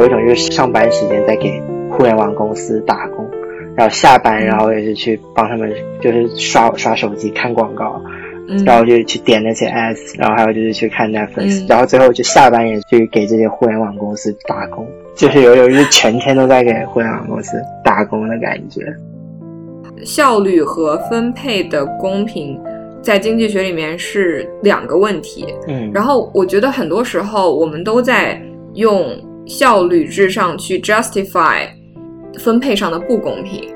[0.00, 3.28] 有一种就是上班时间在给互联网公司打工，
[3.76, 5.70] 然后下班然后也是去帮他们
[6.00, 8.02] 就是刷刷手机看广告。
[8.66, 14.84] 然后就去点那些 ads，然后还有就是去看 Netflix，然后最后就下班也去给这些互联网公司打工，
[15.14, 18.82] 就是有有一全天都在给互联网公司打工的感觉。
[20.04, 22.60] 效率和分配的公平，
[23.00, 25.46] 在经济学里面是两个问题。
[25.68, 28.36] 嗯，然后我觉得很多时候我们都在
[28.74, 29.16] 用
[29.50, 31.66] 效率至上去 justify
[32.38, 33.68] 分配上的不公平。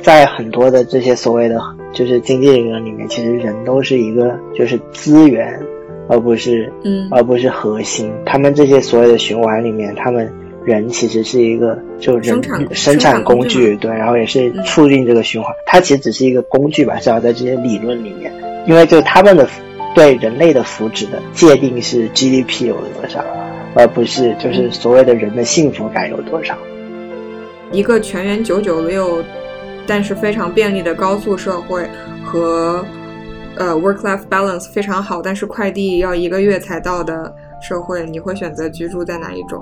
[0.00, 1.60] 在很多的这些所谓的
[1.92, 5.60] 就是经济理论里面，其实人都是一个就是资源，
[6.08, 8.12] 而不是嗯，而不是核心。
[8.24, 10.32] 他们这些所有的循环里面，他们
[10.64, 15.52] 人其实是一个就是生产生产工具，对，然后也是促进这个循环。
[15.66, 18.32] 它其实只是一个工具吧，至少在这些理论里面，
[18.68, 19.46] 因为就他们的
[19.96, 23.22] 对人类的福祉的界定是 GDP 有多少，
[23.74, 26.56] 而不是就是所谓的人的幸福感有多少。
[27.72, 29.22] 一个全员九九六。
[29.86, 31.88] 但是非常便利的高速社会
[32.22, 32.84] 和
[33.56, 39.60] 呃 work life balance 非常好，但是快递要一个月才到的社会，你会选择居住在哪一种？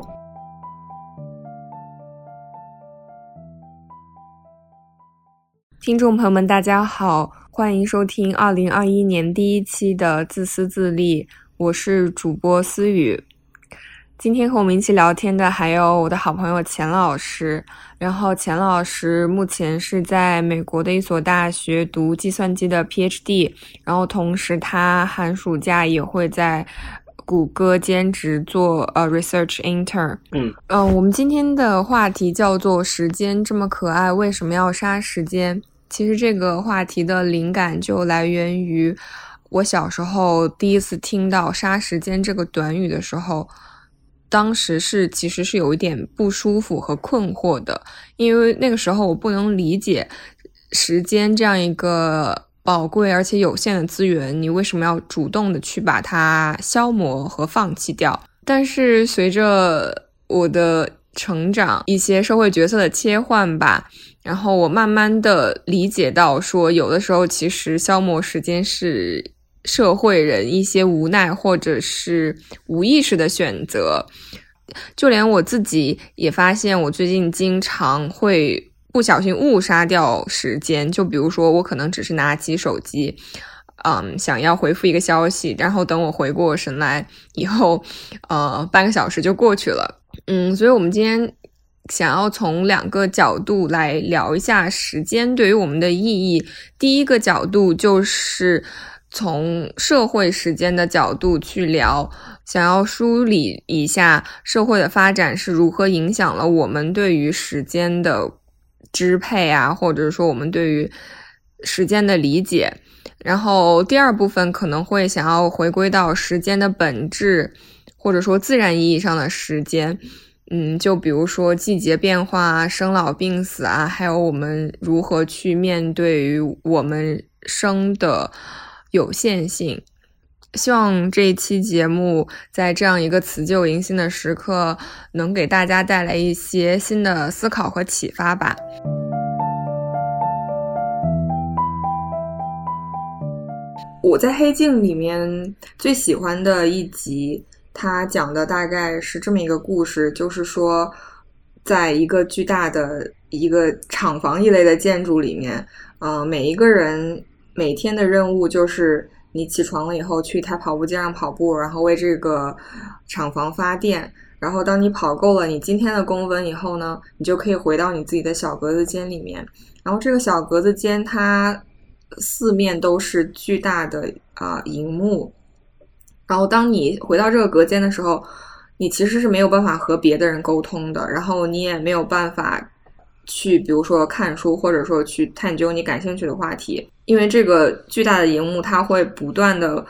[5.81, 13.28] 听众朋友们，大家好，欢迎收听二零二一年第一期的自私自利，我是主播思雨。
[14.19, 17.64] 今天和我们一起聊天的还有我的好朋友钱老师，
[17.98, 26.66] 然后钱老师目前是在美国的一所大学读计算机的 PhD，然后同时他寒暑假也会在
[27.25, 30.19] 谷歌兼职做呃 research intern。
[30.32, 38.92] 嗯嗯，我们今天的话题叫做“时间这么可爱，为什么要杀时间？”其实这个话题的灵感就来源于
[39.50, 43.48] 我小时候第一次听到“杀时间”这个短语的时候。
[44.31, 47.83] 当时是其实是有一点不舒服和困惑的，
[48.17, 50.09] 因为那个时候我不能理解
[50.72, 58.22] 时间这样一个宝贵而且有限的资源，你为什么要主动的去把它消磨和放弃掉？
[58.44, 63.88] 但是随着我的成长，一些社会角色的切换吧，
[64.22, 69.33] 然后我慢慢的理解到，说有的时候其实消磨时间是。
[69.64, 72.36] 社会人一些无奈或者是
[72.66, 74.06] 无意识的选择，
[74.96, 80.91] 就连我自己也发现，我最近经常会不小心误杀掉时间。
[80.91, 83.16] 就比如说，我可能只是拿起手机，
[83.84, 87.82] 嗯，想要回复一个消息，然后等我回过神来以后，
[88.28, 90.00] 呃，半个小时就过去了。
[90.26, 91.30] 嗯，所以我们今天
[91.92, 96.46] 想要从两个角度来聊一下时间对于我们的意义。
[96.78, 98.64] 第一个角度就是。
[99.19, 102.09] 从社会时间的角度去聊，
[102.45, 108.31] 想要梳理一下社会的发展是如何影响了我们对于时间的
[108.93, 110.89] 支配啊，或者说我们对于
[111.65, 112.77] 时间的理解。
[113.19, 117.53] 然后第二部分可能会想要回归到时间的本质，
[117.97, 119.99] 或者说自然意义上的时间。
[120.53, 128.31] 嗯，就比如说季节变化、生老病死啊，还有我们如何去面对于我们生的。
[128.91, 129.82] 有限性，
[130.54, 134.78] 希望这一期节目在这样一个辞旧迎新的时刻，
[135.12, 138.56] 能给大家带来一些新的思考和启发吧。
[144.03, 147.44] 我在《黑镜》里面最喜欢的一集，
[147.75, 150.91] 它讲的大概是这么一个故事，就是说，
[151.62, 155.66] 在一个巨大的一个厂房一类的建筑里面，
[155.99, 157.22] 嗯，每一个人。
[157.58, 162.56] 每天的任务就是你起床了以后去他跑步机上跑步，然后为这个
[163.08, 164.12] 厂房发电。
[164.38, 169.44] 然后当你跑够了你今天的公分以后呢，你就可以回到你自己的小格子间里面。
[169.82, 171.60] 然后这个小格子间它
[172.19, 175.32] 四面都是巨大的啊荧幕。
[176.28, 178.22] 然后当你回到这个隔间的时候，
[178.76, 182.70] 你其实是没有办法和别的人沟通的，然后你也没有办法。
[183.31, 189.82] 去，比如说看书，或者说去探究你感兴趣的话题，因为这个巨大的荧幕，它会不断的，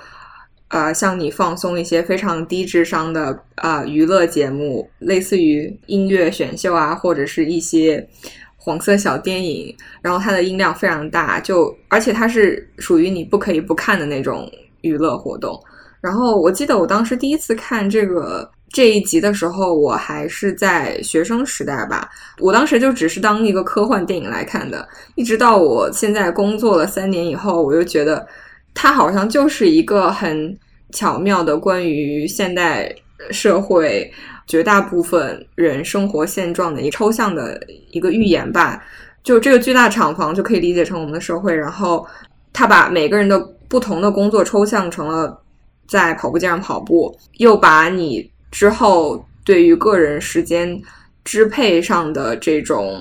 [0.69, 8.09] 呃，向你放送一些非常低智商的啊娱乐节目，类似于音乐选秀啊，或者是一些
[8.57, 14.49] 黄色小电影，然后它的音量非常大，就而且它是属于你不可以不看的那种
[14.83, 15.61] 娱乐活动。
[16.01, 18.49] 然后我记得我当时第一次看这个。
[18.71, 22.09] 这一集的时候，我还是在学生时代吧。
[22.39, 28.27] 我当时就只是当一个科幻电影来看的，一直到我现在工作了三年以后，我又觉得
[28.75, 30.57] 它好像就是一个很
[30.93, 32.95] 巧妙的关于现代
[33.31, 34.11] 社会
[34.47, 37.61] 绝大部分人生活现状的一个抽象的
[37.91, 38.83] 一个预言吧。
[39.25, 42.07] 就这个巨大厂房就可以理解成我们的社会，然后
[42.53, 45.39] 他把每个人的不同的工作抽象成了
[45.87, 50.81] 在跑步机上跑步，又把你之后对于个人时间
[51.25, 53.01] 支配上的这种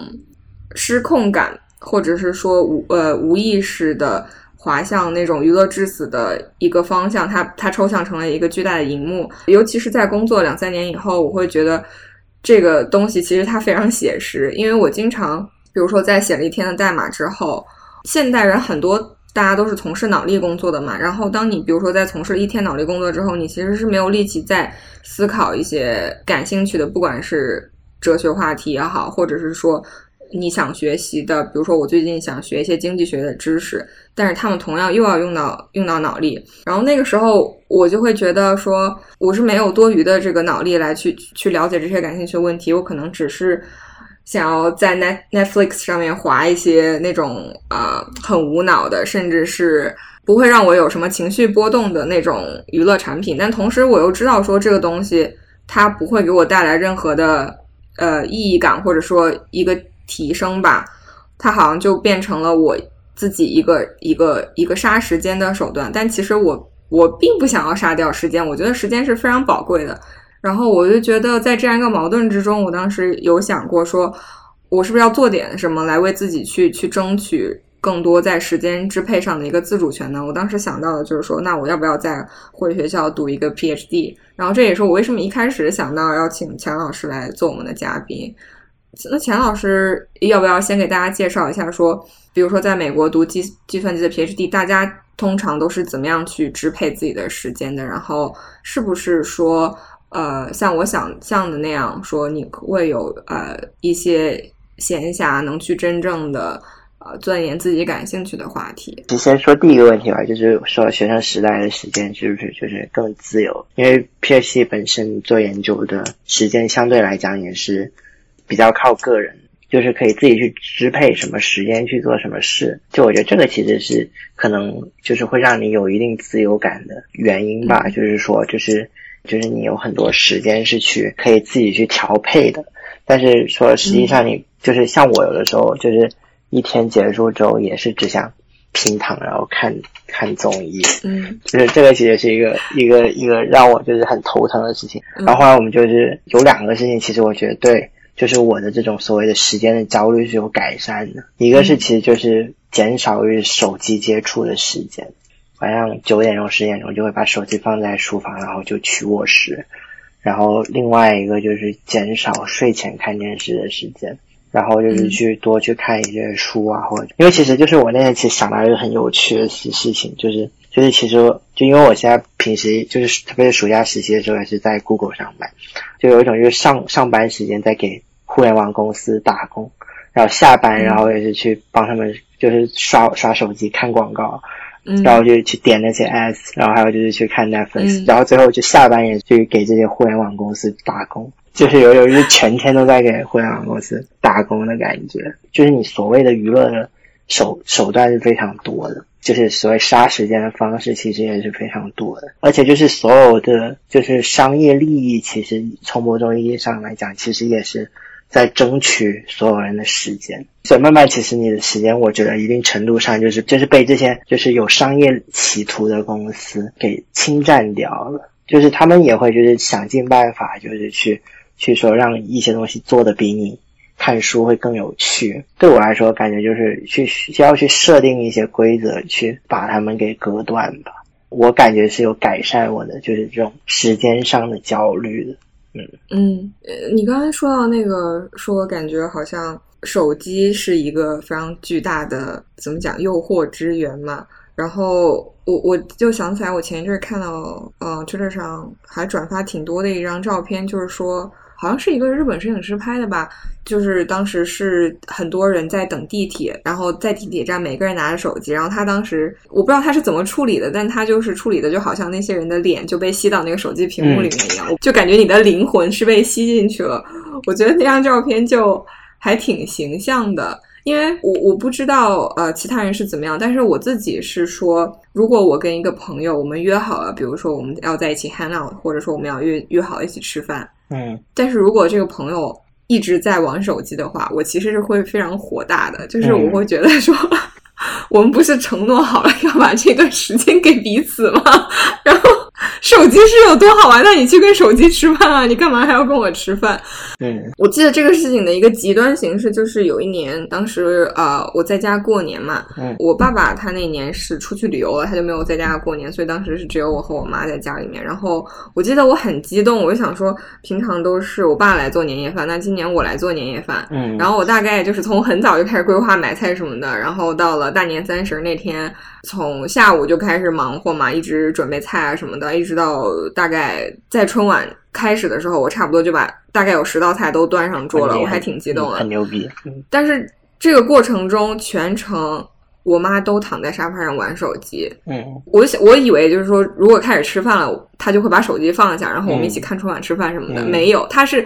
[0.75, 4.27] 失控感，或者是说无呃无意识的。
[4.59, 9.31] 滑向那种娱乐至死的一个方向，它它抽象成了一个巨大的荧幕。
[9.45, 11.81] 尤其是在工作两三年以后，我会觉得
[12.43, 14.51] 这个东西其实它非常写实。
[14.55, 15.41] 因为我经常，
[15.71, 17.65] 比如说在写了一天的代码之后，
[18.03, 20.97] 现代人很多大家都是从事脑力工作的嘛。
[20.97, 24.73] 然后当你比如说在从事了一天脑力工作之后，你其实是没有力气再
[25.03, 29.83] 思考一些感兴趣的，不管是哲学话题也好，或者是说。
[30.33, 43.63] 你想学习的，比如说我最近想学一些经济学的知识，但是他们同样又要用到用到脑力，然后那个时候我就会觉得说，我是没有多余的这个脑力来去去了解这些感兴趣的问题，我可能只是
[44.27, 55.33] 想要在 Net Netflix 上面划一些那种呃很无脑的，甚至是不会让我有什么情绪波动的那种娱乐产品，但同时我又知道说这个东西
[55.65, 57.57] 它不会给我带来任何的
[57.95, 59.75] 呃意义感，或者说一个。
[60.09, 60.85] 提升吧，
[61.37, 62.77] 它好像就变成了我
[63.13, 65.91] 自己一个一个一个杀时间的手段。
[65.93, 69.99] 但其实我我并不想要杀掉时间，我觉得时间是非常宝贵的。
[70.47, 74.13] 然后我就觉得在这样一个矛盾之中，我当时有想过，说
[74.69, 80.25] 我是不是要做点什么来为自己去去争取更多在时间支配上的一个自主权呢？
[80.25, 84.15] 我当时想到的就是说，那我要不要再回学校读一个 PhD？
[84.37, 88.33] 然后这也是我为什么一开始想到要请钱老师来做我们的嘉宾。
[89.11, 91.69] 那钱老师要不要先给大家介绍一下？
[91.69, 97.85] 说，比如说，在美国读计计算机的 PhD，大家通常都是怎么样去支配自己的时间的？
[97.85, 98.33] 然后，
[98.63, 99.77] 是不是说，
[100.09, 104.43] 呃，像我想象的那样，说你会有呃一些
[104.77, 106.61] 闲暇，能去真正的
[106.99, 109.03] 呃钻研自己感兴趣的话题？
[109.17, 113.65] 先说第一个问题吧，就是说学生时代的时间是不是就是更自由？
[113.75, 117.93] 因为 PhD 本身做研究的时间相对来讲也是。
[118.49, 119.35] 比较靠个人，
[119.69, 122.79] 就是可以自己去支配什么时间去做什么事。
[122.93, 127.89] 就我觉得这个其实是可能就是会让你有一定自由感的原因吧。
[127.89, 128.89] 就是说，就是
[129.27, 132.65] 就是你有很多时间是去可以自己去调配的。
[133.05, 136.11] 但是说实际上，你就是像我有的时候就是
[136.49, 138.33] 一天结束之后也是只想
[138.71, 140.81] 平躺然后看看综艺。
[141.03, 145.03] 嗯，就是这个其实是一个一个一个让我就是很头疼的事情。
[145.17, 147.91] 然后后来我们就是有两个事情，其实我觉得对。
[148.17, 155.11] 就是我的这种所谓的时间的焦虑是有改善的，一个是其实就是减少与手机接触的时间，
[155.59, 159.65] 晚上九点钟十点钟就会把手机放在书房，然后就去卧室，
[160.21, 164.17] 然后另外一个就是减少睡前看电视的时间，
[164.51, 171.15] 然后就是去多去看一些书啊，或者因为其实就是我那天其实想到一个很有趣的事事情，就是就是其实
[171.55, 175.51] 就因为我现在平时就是特别是暑假实习的时候也是在 Google 上班，
[175.99, 178.03] 就有一种就是上上班时间在给。
[178.29, 179.71] 互联网公司打工，
[180.11, 184.43] 然后下班，然后也是去帮他们，就是刷刷手机、看广告，
[185.03, 195.35] 然后就去点那些 ads，然后还有就是去看 Netflix，然后最后就下班也去给这些互联网公司打工，就是有有一全天都在给互联网公司打工的感觉。
[195.51, 196.89] 就是你所谓的娱乐的
[197.27, 207.91] 手手段是非常多的，就是所谓杀时间的方式其实也是非常多的，而且就是所有的就是商业利益，其实从某种意义上来讲，其实也是。
[208.29, 221.21] 在争取所有人的时间，所以慢慢其实你的时间，我觉得一定程度上就是就是被这些就是有商业企图的公司给侵占掉了，就是他们也会就是想尽办法，就是去
[221.57, 223.59] 去说让一些东西做的比你
[223.97, 225.45] 看书会更有趣。
[225.57, 230.91] 对我来说，感觉就是去需要去设定一些规则，去把他们给隔断吧。
[231.29, 235.37] 我感觉是有改善我的就是这种时间上的焦虑的。
[236.11, 236.53] 嗯，
[236.93, 244.25] 你刚才说到那个，说感觉好像手机是一个非常巨大的，怎么讲，诱惑之源嘛。
[244.55, 251.31] 然后我我就想起来，我前一阵看到，呃，Twitter 上还转发挺多的一张照片，就是说。
[251.59, 253.27] 好像是一个日本摄影师拍的吧，
[253.65, 267.03] 就是当时是很多人在等地铁，然后在地铁站每个人拿着手机，然后他当时我不知道他是怎么处理的，但他就是处理的就好像那些人的脸就被吸到那个手机屏幕里面一样，就感觉你的灵魂是被吸进去了。
[267.47, 268.85] 我觉得那张照片就
[269.17, 270.59] 还挺形象的。
[270.83, 282.55] 因为我我不知道呃其他人是怎么样，但是我自己是说，如果我跟一个朋友我们约好了，比如说我们要在一起 hang out，或者说我们要约约好一起吃饭，嗯，但是如果这个朋友
[282.87, 287.15] 一直在玩手机的话，我其实是会非常火大的，就是我会觉得说，
[288.09, 291.41] 我们不是承诺好了要把这段时间给彼此吗？
[292.03, 292.29] 然后。
[292.81, 294.03] 手机是有多好玩？
[294.03, 295.45] 那你去跟手机吃饭啊？
[295.45, 296.79] 你干嘛还要跟我吃饭？
[297.19, 308.03] 嗯，我记得这个事情的一个极端形式，就是有一年，当时啊，我在家过年嘛，嗯，我爸爸他那年是出去旅游了，他就没有在家过年，所以当时是只有我和我妈在家里面。
[308.03, 313.87] 然后我记得我很激动，我就想说，平常都是我爸来做年夜饭，那今年我来做年夜饭。
[313.89, 318.93] 嗯，然后我大概就是从很早就开始规划买菜什么的，然后到了大年三十那天，
[319.27, 323.03] 从下午就开始忙活嘛，一直准备菜啊什么的，一直到
[323.35, 329.47] 大概在春晚开始的时候，我差不多就把大概有十道菜都端上桌了，我还挺激动的，很牛逼。
[329.65, 330.25] 嗯，但是
[330.57, 332.43] 这个过程中，全程
[332.83, 334.89] 我妈都躺在沙发上玩手机。
[335.05, 340.63] 嗯，我想我以为就是说，如果开始吃饭了，她就会把手机放下，然后我们一起看春晚吃饭什么的。
[340.63, 341.45] 没有，她是。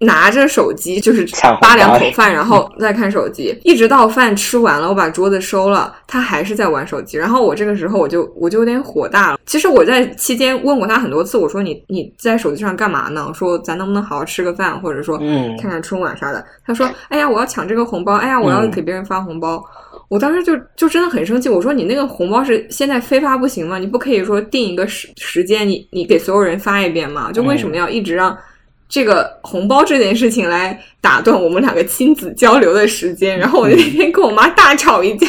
[0.00, 1.26] 拿着手机就是
[1.60, 7.18] 扒两口饭，然后再看手机， 一直到饭吃完了，我把桌子收了，他还是在玩手机。
[7.18, 9.38] 然后我这个时候我就我就有点火大了。
[9.44, 13.30] 其实我在期间问过他很多次，我说你你在手机上干嘛呢？
[13.34, 15.18] 说咱能不能好好吃个饭，或者说
[15.60, 16.44] 看看春晚啥的。
[16.66, 19.62] 他说：“哎呀，我要抢这个红包，哎呀，我要给别人发红包。”
[20.08, 23.78] 我当时就就真的很生气，我说：“你那个红包是现在非发不行吗？
[23.78, 27.30] 你不可以说定一个时时间，你你给所有人发一遍吗？
[27.32, 28.36] 就为什么要一直让？”
[28.90, 35.26] 这个红包这件事情来打断我们两个亲子交流的时间，然后我那天跟我妈大吵一架，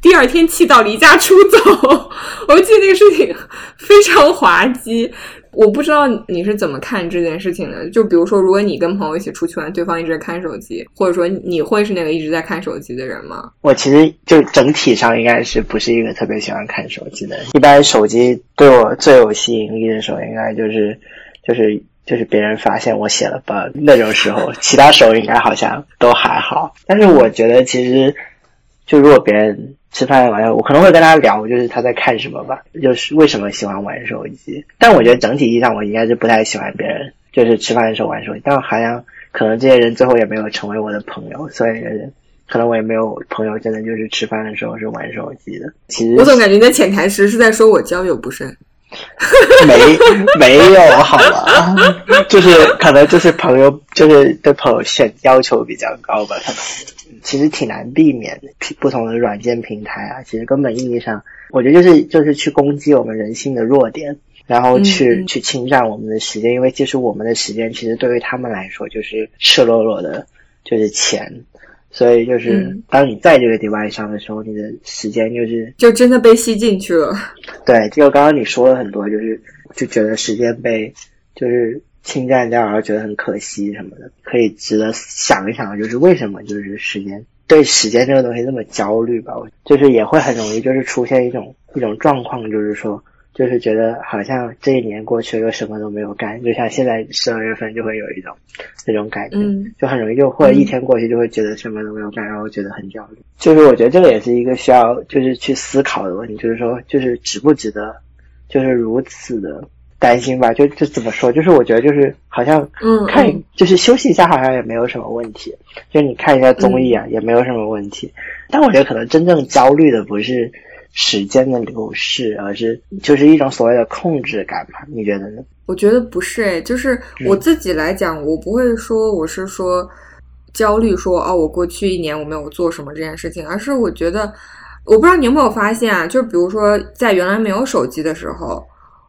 [0.00, 1.58] 第二天气到离家出走。
[2.48, 3.32] 我记得那个事情
[3.76, 5.12] 非常滑稽，
[5.52, 7.88] 我不知道你是怎么看这件事情的。
[7.90, 13.50] 就比如说，如果你跟朋友一起出去玩，对方一直在看手机，或者说你会是那个一直在看手机的人吗？
[13.60, 17.46] 我其实就整体上应该是不是一个特别喜欢看手机的人。
[17.52, 20.98] 一般手机对我最有吸引力的时候，应该就是
[21.46, 21.82] 就是。
[22.04, 26.74] 就是别人发现我写了吧那种时候，其他时候应该好像都还好。
[26.86, 28.14] 但是我觉得其实，
[28.86, 34.64] 就如果别人吃饭玩，我可能会跟他聊，就是他在看什么吧，就是为什么喜欢玩手机。
[34.78, 38.40] 但我觉得整体意义上，我应该是不太喜欢别人就是吃饭的时候玩手机。
[38.44, 41.82] 但好像可能这些人最后也没有成为我的朋友，所以
[42.48, 45.72] 可能我也没有朋友真的就是吃饭的时候是玩手机的。
[45.88, 48.54] 其实我总感觉你的潜台词是在说我交友不慎。
[49.66, 49.98] 没
[50.38, 52.02] 没有好吗？
[52.28, 56.36] 就是可能就是朋友，就是对朋友选要求比较高吧。
[56.44, 56.56] 可能
[57.22, 58.48] 其实挺难避免的。
[58.80, 66.52] 不同的软件平台啊，其实根本意义上，我觉得就是就是去攻击我们人性的弱点，然后去去侵占我们的时间。
[66.52, 70.26] 因为其实我们的时间，其实对于他们来说就是赤裸裸的，
[70.64, 71.44] 就是钱。
[71.92, 77.14] 所以就是，当你在这个 device 上的时候，你的时间就是就真的被吸进去了。
[77.66, 79.40] 对，就刚刚你说了很多，就是
[79.74, 80.94] 就觉得时间被
[81.34, 89.34] 就是侵占掉，然后觉得很可惜什么的，可以值得想一想，就是为什么就是时间对时间这个东西那么焦虑吧？
[89.64, 93.04] 就是也会很容易就是出现一种一种状况，就是说。
[93.34, 98.36] 就是觉得好像这一年过去了，又什么都没有干，就像现在十二月份就会有一种
[98.86, 99.38] 那种感觉，
[99.80, 103.18] 就很容易就或者一天过去就会觉得什么都没有干，然后觉得很焦虑。
[103.38, 107.96] 就是我觉得这个也是一个需要就是去思考的问题，就是说就是值不值得，
[108.50, 109.64] 就是如此的
[109.98, 110.52] 担心吧？
[110.52, 111.32] 就就怎么说？
[111.32, 112.68] 就是我觉得就是好像
[113.08, 115.54] 看就是休息一下好像也没有什么问题，
[115.90, 118.12] 就你看一下综艺啊也没有什么问题。
[118.50, 120.52] 但我觉得可能真正焦虑的不是。
[120.92, 124.86] 时间的流逝，而是就是一种所谓的控制感吧？
[124.88, 125.42] 你觉得呢？
[125.66, 129.88] 我觉得不是诶，就是我自己来讲，我不会说我是说
[130.52, 134.32] 焦虑，说哦，我过去一年我没有做什么这件事情，而是我觉得，
[134.84, 136.06] 我不知道你有没有发现啊？
[136.06, 138.62] 就比如说在原来没有手机的时候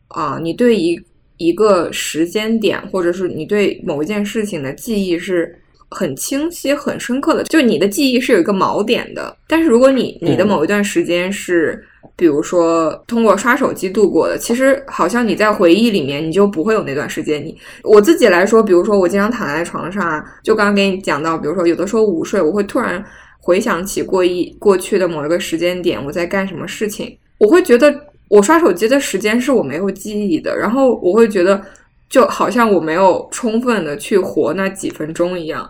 [0.08, 0.98] 啊，你对一
[1.38, 5.54] 一个时间点，或者是你对某一件事情的记忆是。
[5.94, 9.36] 很清晰、很深刻的，就你的记忆是有一个锚点的。
[9.48, 11.82] 但是如果你你的某一段时间是，
[12.16, 17.44] 比如说通过刷手机度过的，其实好像你在回忆里面，你就不会有那段时间。
[17.44, 23.04] 你我自己来说，比如说我经常躺在床上啊，就刚刚给你讲到，比如说有的时候午睡，我会突然
[23.40, 27.94] 回想起过一过去的某一个时间点，我在干什么事情，我会觉得
[28.30, 31.62] 我刷手机的时间是我没有记忆的，然后我会觉得
[32.10, 35.68] 就好像我没有充分的去活那几分钟一样。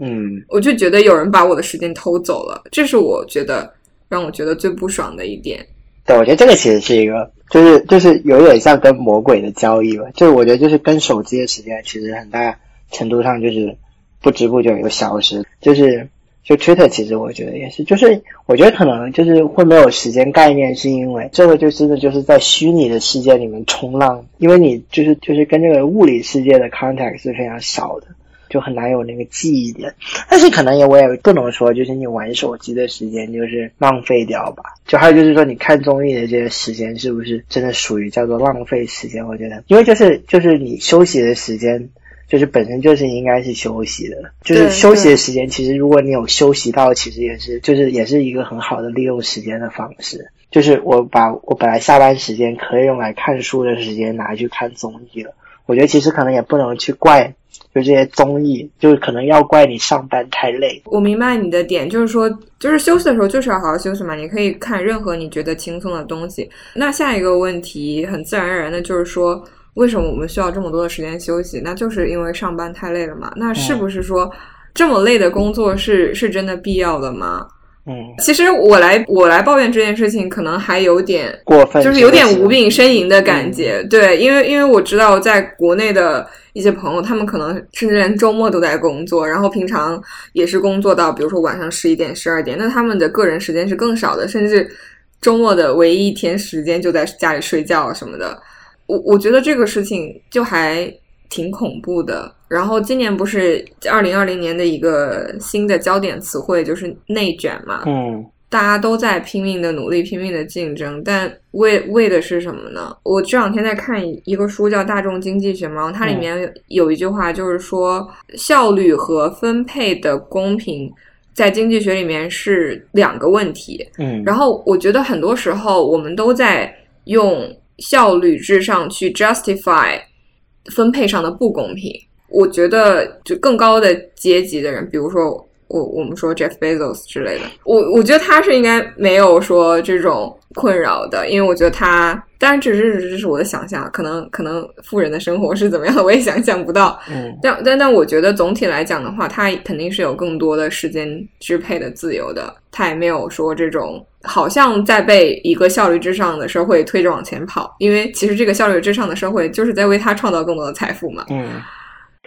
[0.00, 3.70] 嗯，我就觉得有人把我的时间偷走了，这是我觉得
[4.08, 5.64] 让我觉得最不爽的一点。
[6.04, 10.06] 对，我觉得这个其实是一个，就是就是有点像跟魔鬼的交易吧。
[10.14, 12.58] 就是我觉得就是跟手机的时间，其实很大
[12.90, 13.76] 程度上就是
[14.20, 15.44] 不知不觉有消失。
[15.60, 16.08] 就是
[16.42, 28.08] 就 Twitter 其实我觉得也是，就是我觉得可能就是会没有时间概念，是因为这个就真的就是在虚拟的世界里面冲浪，因为你就是就是跟这个物理世界的 contact 是非常少的，
[28.52, 29.94] 就很难有那个记忆点。
[30.28, 34.62] 但是可能也我也不能说就是你玩手机的时间就是浪费掉吧。
[34.86, 39.26] 就还有就是说你看综艺的这些时间是不是真的属于叫做浪费时间？
[39.26, 41.88] 我觉得，因为就是就是你休息的时间。
[42.28, 45.48] 就是本身就是应该是休息的，就是休息的时间。
[45.48, 50.30] 其实如果你有休息到，其实也是就是也是一个很好的利用时间的方式。
[50.50, 55.34] 就是我把我本来下班时间可以用来看书的时间拿去看综艺了。
[55.66, 57.34] 我觉得其实可能也不能去怪
[57.74, 60.80] 就这些综艺，就是可能要怪你上班太累。
[60.86, 62.28] 我明白你的点，就是说
[62.58, 64.14] 就是休息的时候就是要好好休息嘛。
[64.14, 66.50] 你可以看任何你觉得轻松的东西。
[66.74, 69.42] 那下一个问题很自然而然的就是说。
[69.74, 71.58] 为什么我们需要这么多的时间休息？
[71.64, 73.32] 那就是因为上班太累了嘛。
[73.36, 74.30] 那是不是说
[74.74, 77.48] 这么累的工作是是真的必要的吗？
[77.84, 83.82] 嗯，其实我来我来抱怨这件事情，可能还有点过分，就是有点无病呻吟的感觉。
[83.90, 90.00] 对，因为因为我知道在国内的一些朋友，他们可能甚至连周末都在工作，然后平常
[90.32, 94.70] 也是工作到比如说晚上十一点、十二点，那他们的个人时间是更少的，甚至
[95.20, 98.40] 周末的唯一一天时间就在家里睡觉什么的。
[98.86, 100.88] 我我觉得这个事情就还
[101.28, 102.32] 挺恐怖的。
[102.52, 107.82] 然后今年不是二零二零年的一个新的焦点词汇就是内卷嘛？
[107.86, 112.94] 嗯，大家都在拼命的努力，拼命的竞争，但为为的是什么呢？
[113.02, 120.92] 我这两天在看一个书叫《大众经济学》嘛，它里面有一句话就是说，效率和分配的公平
[121.32, 123.88] 在经济学里面是两个问题。
[123.98, 127.50] 嗯，然后我觉得很多时候我们都在用。
[127.78, 129.98] 效率至上去 justify
[130.72, 131.90] 分配上的不公平，
[132.32, 135.30] 我觉得就更高的阶级的人，比如说
[135.68, 142.22] 我我们说 Jeff Bezos 之类的，我我觉得他是应该没有说这种困扰的，因为我觉得他。
[142.42, 147.00] 当然，只是这是我的想象，可能可能富人的生活是怎么样的，我也想象不到。
[147.08, 161.24] 嗯，但但但我觉得总体来讲的话，他肯定是有更多的时间支配的自由的，他也没有说这种好像在被一个效率至上的社会推着往前跑，因为其实这个效率至上的社会就是在为他创造更多的财富嘛。
[161.30, 161.48] 嗯。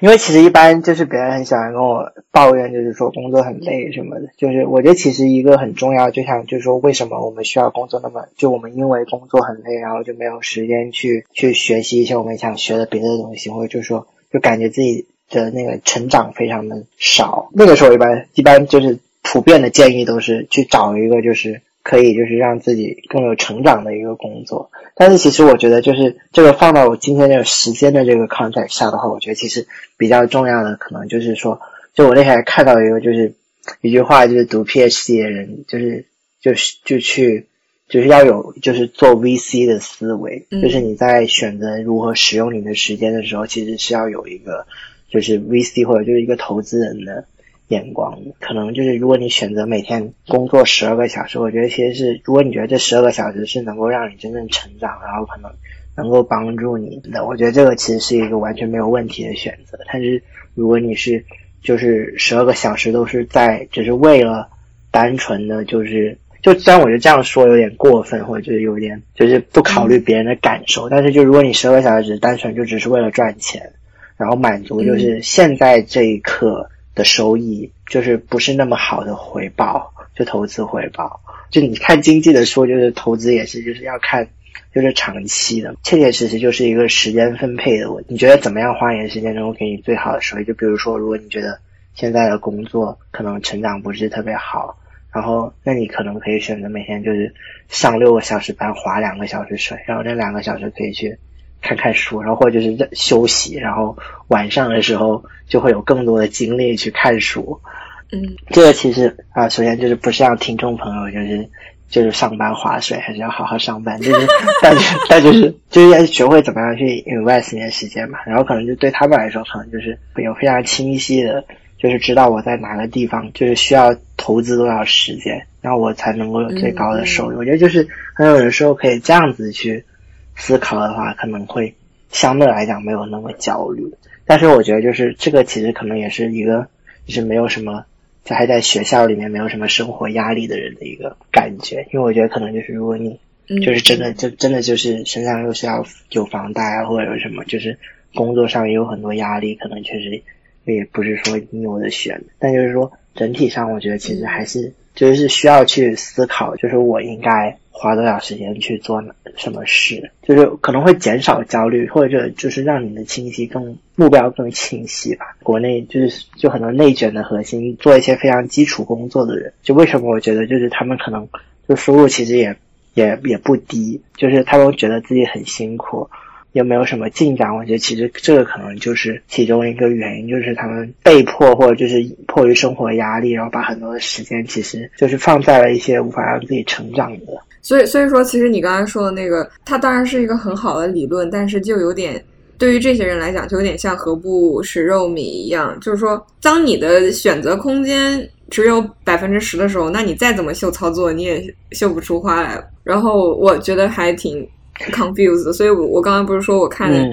[0.01, 4.27] 因为其实一般就是别人很喜欢跟我抱怨，就是说工作很累什么的。
[4.37, 17.49] 就是我觉得其实一个很重要，就像就是说为什么我们需要工作那么，就我们因为工作很累，然后就没有时间去去学习一些我们想学的别的东西，或者就是说就感觉自己的那个成长非常的少。
[17.53, 21.61] 那个时候一般一般就是普遍的建议都是去找一个就是。
[21.85, 31.61] 可以就是让自己更有成长的一个工作，但是其实我觉得就是这个放到我今天这个时间的这个 context 下的话，我觉得其实比较重要的可能就是说，
[31.93, 33.35] 就我那天看到一个就是
[33.81, 36.07] 一句话，就是读 PhD 的人就是
[36.41, 37.45] 就是就去
[37.87, 44.65] 就是要有就是做 VC 的思维，就是你在选择如何使用你的时间的时候，其实是要有一个
[45.11, 47.25] 就是 VC 或者就是一个投资人的。
[47.67, 55.51] 眼光可能就是，如果你选择每天工作十二个小时，我觉得其实是，如果你觉得这十二个小时是能够让你真正成长，然后可能
[55.97, 59.79] 能够帮助你的，我觉得这个其实是一个完全没有问题的选择。
[59.91, 60.21] 但是
[60.53, 61.25] 如果你是
[61.63, 64.49] 就是十二个小时都是在只是为了
[64.91, 73.71] 单纯的就是，就虽然我觉得这样说有点过分，或者就是有点就是不考虑别人的感受，但是就如果你十二个小时单纯就只是为了赚钱，
[74.17, 76.69] 然后满足就是现在这一刻。
[76.95, 81.21] 的收益就是不是那么好的回报，就投资回报。
[81.51, 84.29] 就你看经济的书，就是投资也是，就是要看，
[84.73, 88.13] 就是长期的，切切实实就是一个时间分配的问题。
[88.13, 90.43] 你觉得怎么样花你的时间能够给你最好的收益？
[90.43, 91.59] 就比如说，如果你觉得
[91.93, 94.77] 现在的工作可能成长不是特别好，
[95.13, 97.33] 然后那你可能可以选择每天就是
[97.67, 101.17] 上六个小时班，划两个小时水，然后这两个小时可以去。
[101.65, 103.97] 看看书，然后或者是休息，然后
[104.27, 107.59] 晚上的时候就会有更多的精力去看书。
[108.11, 111.49] 嗯，这个其实啊，首先就是不是让听众朋友就是
[111.89, 113.99] 就是上班划水，还是要好好上班。
[113.99, 114.27] 就是
[114.61, 118.19] 但是但就是就是要学会怎么样去 invest 你的时间嘛。
[118.27, 121.43] 然后可能就对他们来说，可能就是有非常清晰的，
[121.79, 127.35] 就是知道我在哪个地方就是需要投资多少时间，然后我才能够有最高的收益。
[127.35, 129.83] 我觉得就是很有的时候可以这样子去。
[130.35, 131.75] 思考的话，可能会
[132.09, 133.93] 相对来讲没有那么焦虑，
[134.25, 136.67] 但是我觉得就是这个其实可能也是一个
[137.05, 137.85] 就是没有什么
[138.23, 147.77] 在还在学校里面没有什么生活压力的人的一个感觉，因为我觉得可能就是如果你就是真的就真的就是身上又是要有房贷啊或者有什么就是
[148.15, 150.21] 工作上也有很多压力，可能确实
[150.63, 152.23] 也不是说你有的选。
[152.39, 159.03] 但就是说整体上，我觉得其实还是就是需要去思考，就是我应该花多少时间去做
[159.35, 165.35] 什么事，就是可能会减少焦虑，或者就是让你的清晰更目标更清晰吧。
[165.43, 171.27] 国内就是就很多内卷的核心，做一些非常基础工作的人，就为什么我觉得就是他们可能
[171.67, 172.55] 就收入其实也
[172.93, 176.09] 也也不低，就是他们觉得自己很辛苦。
[176.55, 187.37] 又没有什么进展，我觉得其实这个可能就是其中一个原因，就是他们被迫或者就是迫于生活压力，然后把很多的时间其实就是放在了一些无法让自己成长的。
[187.61, 192.23] 所以，所以说，其实你刚才说的那个，它当然是一个很好的理论，但是就有点
[192.57, 202.63] 对于这些人来讲，就有点像何不食肉糜一样，就是说，当你的选择空间只有百分之十的时候，那你再怎么秀操作，你也秀不出花来。
[202.81, 204.47] 然后我觉得还挺。
[204.91, 207.09] confused，所以我我刚刚不是说我看的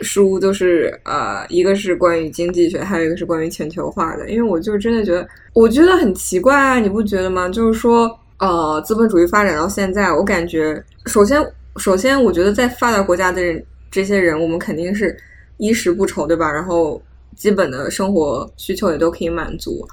[0.00, 7.48] 书都是呃，一个是关于经济学，还有一个是关于全球化的，因为我就真的觉得，我觉得很奇怪啊，你不觉得吗？
[7.48, 11.40] 就是说，呃，资本主义发展到现在，我感觉，首先，
[11.76, 15.16] 首先，我觉得在发达国家的人，这些人，我们肯定是
[15.58, 16.50] 衣食不愁，对吧？
[16.50, 17.00] 然后
[17.36, 19.86] 基本的生活需求也都可以满足。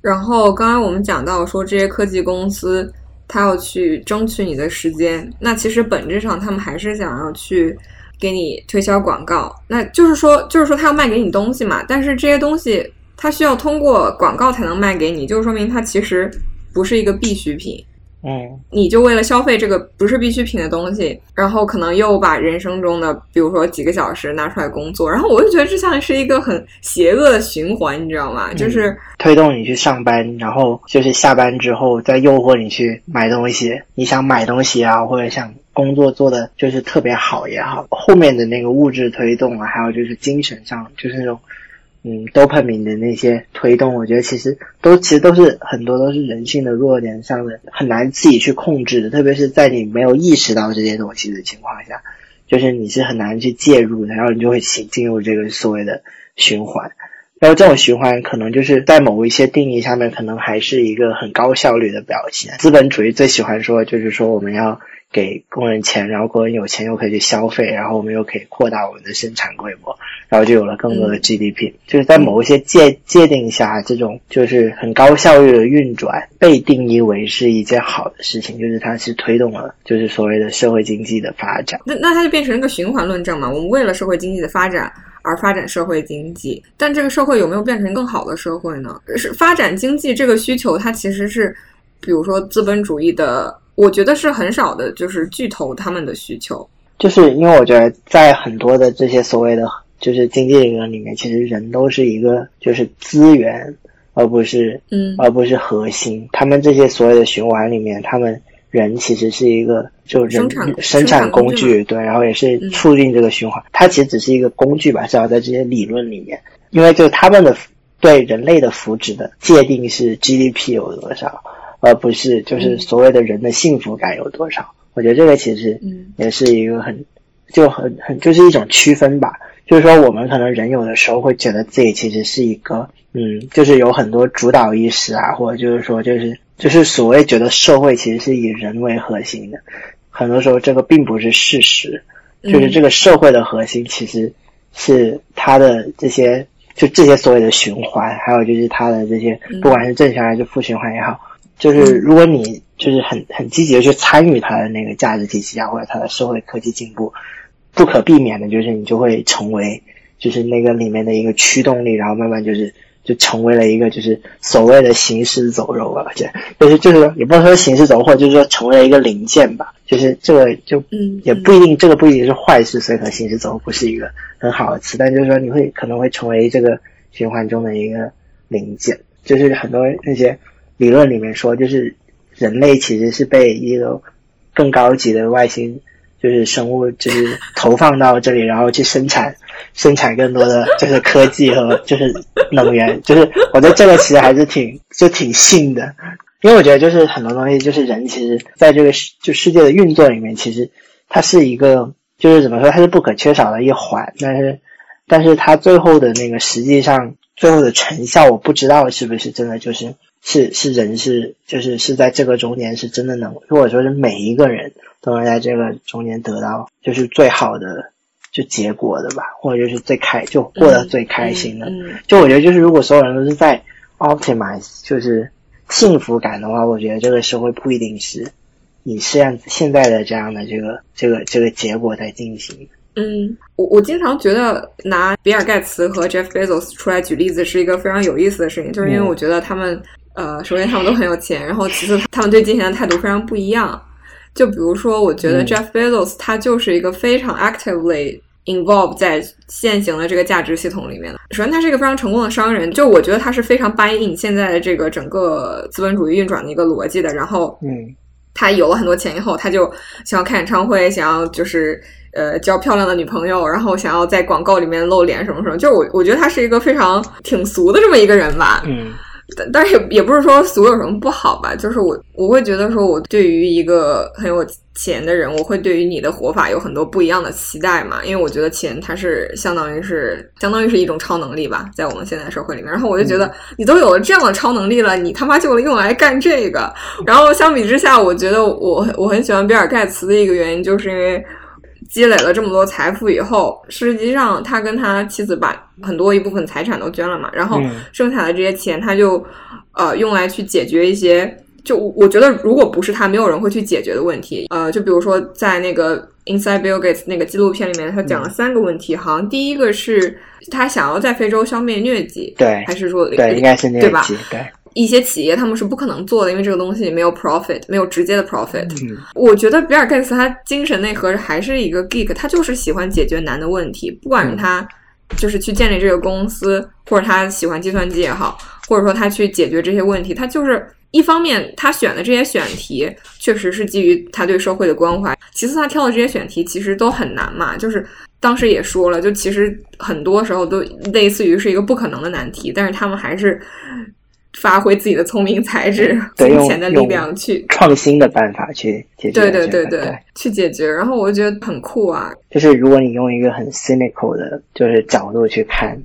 [0.00, 2.92] 然后刚刚我们讲到说这些科技公司。
[3.28, 7.78] 他要去争取你的时间，那其实本质上他们还是想要去
[8.18, 11.84] 给你推销广告，那就是说，就是说他要卖给你东西嘛。
[11.86, 16.30] 但是这些东西他需要通过广告才能卖给你，就是说明他其实
[16.72, 17.84] 不是一个必需品。
[18.28, 28.52] 嗯，你就为了消费这个不是必需品的东西，然后可能又把人生中的，比如说几个小时拿出来工作，然后我就觉得这像是一个很邪恶的循环，你知道吗？
[28.52, 33.80] 就是推动你去上班，然后就是下班之后再诱惑你去买东西。
[33.94, 41.38] 你想买东西啊，或者想工作做的就是特别好也好，后面的那个物质推动啊，还有就是精神上，就是那种。
[42.10, 49.10] 嗯，多肽明的那些推动，我觉得其实都其实都是很多都是人性的弱点上的，很难自己去控制的。
[49.10, 52.02] 特别是在你没有意识到这些东西的情况下，
[52.46, 56.02] 就是你是很难去介入的，然后你就会进进入这个所谓的
[56.34, 56.92] 循环。
[57.40, 62.54] 然后这种循环可能就是在某一些定义下面，可能还是一个很高效率的表现。
[62.58, 64.80] 资本主义最喜欢说，就是说我们要。
[65.10, 71.72] 给工人钱，然后工人有钱又可以去消费，然后我们又可以扩大我们的生产规模，然后就有了更多的 GDP。
[71.86, 81.80] 就是在某一些界界定下，这种就是很高效率的运转被定义为是一件好的事情，就是它是推动了就是所谓的社会经济的发展。
[81.86, 83.48] 那那它就变成一个循环论证嘛？
[83.50, 84.92] 我们为了社会经济的发展
[85.22, 89.00] 而发展社会经济，但这个社会有没有变成更好的社会呢？
[89.16, 91.56] 是发展经济这个需求，它其实是
[91.98, 93.58] 比如说资本主义的。
[93.78, 99.68] 我觉得是很少的，就是巨头他们的需求，就是因为我觉得在很多的这些所谓的
[100.00, 103.72] 就是经济理论里面，其实人都是一个就是资源，
[104.14, 106.28] 而不是嗯，而不是核心。
[106.32, 113.62] 他们这些所谓的循环里面，他们人其实是一个就人生产生产工具，对，然后也是促进这个循环。
[113.70, 117.56] 它其实只是一个工具吧，至少在这些理论里面，因为就他们的
[118.00, 121.44] 对人类的福祉的界定是 GDP 有多少。
[121.80, 124.72] 而不是就是所谓的人的幸福感有多少？
[124.94, 125.80] 我觉得这个其实
[126.16, 127.04] 也是一个很
[127.52, 129.38] 就很很就是一种区分吧。
[129.66, 139.58] 就是说，我们可能人有的时候会觉得自己其实是一个嗯，就是有很多主导意识啊，或者就是说就是就是所谓觉得社会其实是以人为核心的。
[140.08, 142.02] 很多时候这个并不是事实，
[142.42, 144.32] 就是这个社会的核心其实
[144.72, 151.20] 是它的这些就这些所谓的循环，还有就是它的这些不管是正循环还是负循环也好。
[151.58, 157.12] 就是如果你就是很很积极的去参与它的那个价值体系啊，或者它的社会科技进步，
[157.72, 159.82] 不可避免的就是你就会成为
[160.18, 169.74] 就是那个里面的一个驱动力，然后慢慢就是就成为了一个就是所谓的行尸走肉了，这就是就是也不能说行尸走肉，就是说成为了一个零件吧。
[169.84, 176.78] 就是这个就嗯也不一定，这个不一定是坏事，所以可能行尸走肉不是一个很好的词，但就是说你会可能会成为这个
[177.10, 178.12] 循环中的一个
[178.46, 180.38] 零件，就是很多那些。
[180.78, 181.94] 理论里面说，就是
[182.34, 184.00] 人类其实是被一个
[184.54, 185.80] 更高级的外星
[186.20, 189.36] 就是生物就是投放到这里，然后去生产
[189.74, 192.12] 生产更多的就 是科技和 就是
[192.50, 193.00] 能源。
[193.02, 195.94] 就是我觉得这个其实还是挺就挺信的，
[196.42, 200.70] 因为我觉得就是很多东西就是人其实在这个就世界的运作里面，其实
[201.08, 204.58] 它是一个就是怎么说它是不可缺少的一环，但是
[205.06, 209.94] 但是它最后的那个实际上最后的成效，我不知道是不是真的就是。
[210.28, 217.92] 是是人是就是是在这个中间是真的能，如果说是每一个人都能在这个中间得到就是最好的
[218.30, 221.70] 就结果的吧，或者就是最开就过得最开心的。
[221.70, 223.62] 嗯就我觉得就是如果所有人都是在
[223.96, 225.30] optimize 就是
[225.70, 228.30] 幸福感的话，我觉得这个社会不一定是
[228.82, 232.68] 以现现在的这样的这个这个这个结果在进行。
[232.96, 239.80] 嗯，我我经常觉得拿比尔盖茨和 Jeff Bezos 出来举例子是一个非常有意思的事情，就是因为嗯我觉得他们
[240.18, 243.80] 呃，首先他们都很有钱，然后其次他们对金钱的态度非常不一样。
[244.34, 251.20] 就比如说，我觉得嗯 Jeff Bezos 他就是一个非常 actively involved 在现行的这个价值系统里面的。
[251.30, 257.14] 首先，他是一个非常成功的商人，就我觉得他是非常 buy in 现在的这个整个资本主义运转的一个逻辑的。
[257.14, 257.94] 然后，嗯
[258.34, 259.72] 他有了很多钱以后，他就
[260.04, 261.80] 想要开演唱会，想要就是
[262.12, 265.56] 呃交漂亮的女朋友，然后想要在广告里面露脸什么什么。
[265.56, 268.62] 就我我觉得他是一个非常挺俗的这么一个人吧。
[268.66, 268.92] 嗯
[269.38, 286.72] 但但是也也不是说俗有什么不好吧，就是我我会觉得说，我对于一个很有钱的人，我会对于你的活法有很多不一样的期待嘛，因为我觉得钱它是相当于是相当于是一种超能力吧，在我们现在社会里面，然后我就觉得你都有了这样的超能力了，你他妈就用来干这个，
[287.06, 291.24] 然后相比之下，我觉得我我很喜欢比尔盖茨的一个原因，就是因为。
[291.88, 299.24] 积累了这么多财富以后，实际上他跟他妻子把很多一部分财产都捐了嘛，然后嗯剩下的这些钱他就
[299.72, 304.46] 呃用来去解决一些，就我我觉得如果不是他，没有人会去解决的问题。
[304.50, 310.18] 呃，就比如说在那个 Inside Bill Gates 那个纪录片里面，他讲了三个问题，好像第一个是
[310.50, 314.44] 他想要在非洲消灭疟疾，对还是说对，应该是那对吧对。
[314.78, 318.68] 一些企业他们是不可能做的，因为这个东西没有 profit，没有直接的 profit。
[318.88, 324.64] 嗯我觉得比尔盖茨他精神内核还是一个 geek，他就是喜欢解决难的问题，不管是他
[325.16, 328.38] 就是去建立这个公司，或者他喜欢计算机也好，
[328.68, 332.88] 或者说他去解决这些问题，他就是一方面他选的这些选题
[333.18, 337.84] 确实是基于他对社会的关怀，其次他挑的这些选题其实都很难嘛，就是
[338.20, 340.60] 当时也说了，就其实很多时候都
[340.92, 343.40] 类似于是一个不可能的难题，但是他们还是。
[344.40, 349.46] 发挥自己的聪明才智、 对金钱的力量去创新的办法去解决对这个。
[349.48, 350.70] 对对对，去解决。
[350.70, 355.76] 然后我就觉得很酷啊，就是如果你用一个很 cynical 的，就是角度去看，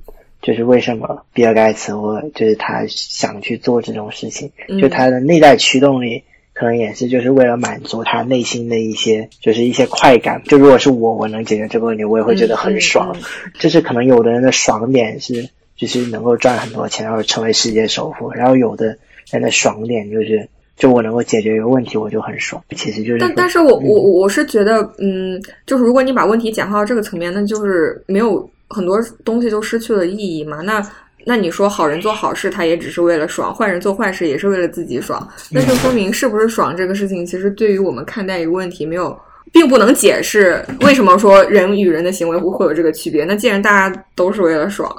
[0.42, 6.22] 就是为什么比尔盖茨或就是他想去做这种事情，嗯就他的内在驱动力。
[6.56, 10.40] 可能也是就是为了满足他内心的一些，就是一些快感。
[10.44, 13.12] 就如果是我，我能解决这个问题，我也会觉得很爽。
[13.58, 18.96] 就是可能有的人的爽点是，就是能够赚很多钱，然后成为世界首富；然后有的
[19.30, 22.62] 人的爽点就是，就我能够解决一个问题，我就很爽。
[22.76, 30.60] 其实就是，但但是我嗯我我是觉得，嗯，就是如果你把问题简化到这个层面，那就是没有很多东西就失去了意义嘛。
[30.62, 30.80] 那
[31.24, 35.26] 那你说好人做好事，他也只是为了爽；坏人做坏事也是为了自己爽。
[35.50, 39.18] 那就说明是不是爽这个事情，其实对于我们看待一个问题没有。
[39.52, 43.24] 并不能解释为什么说人与人的行为会会有这个区别。
[43.24, 44.90] 那既然大家都是为了爽，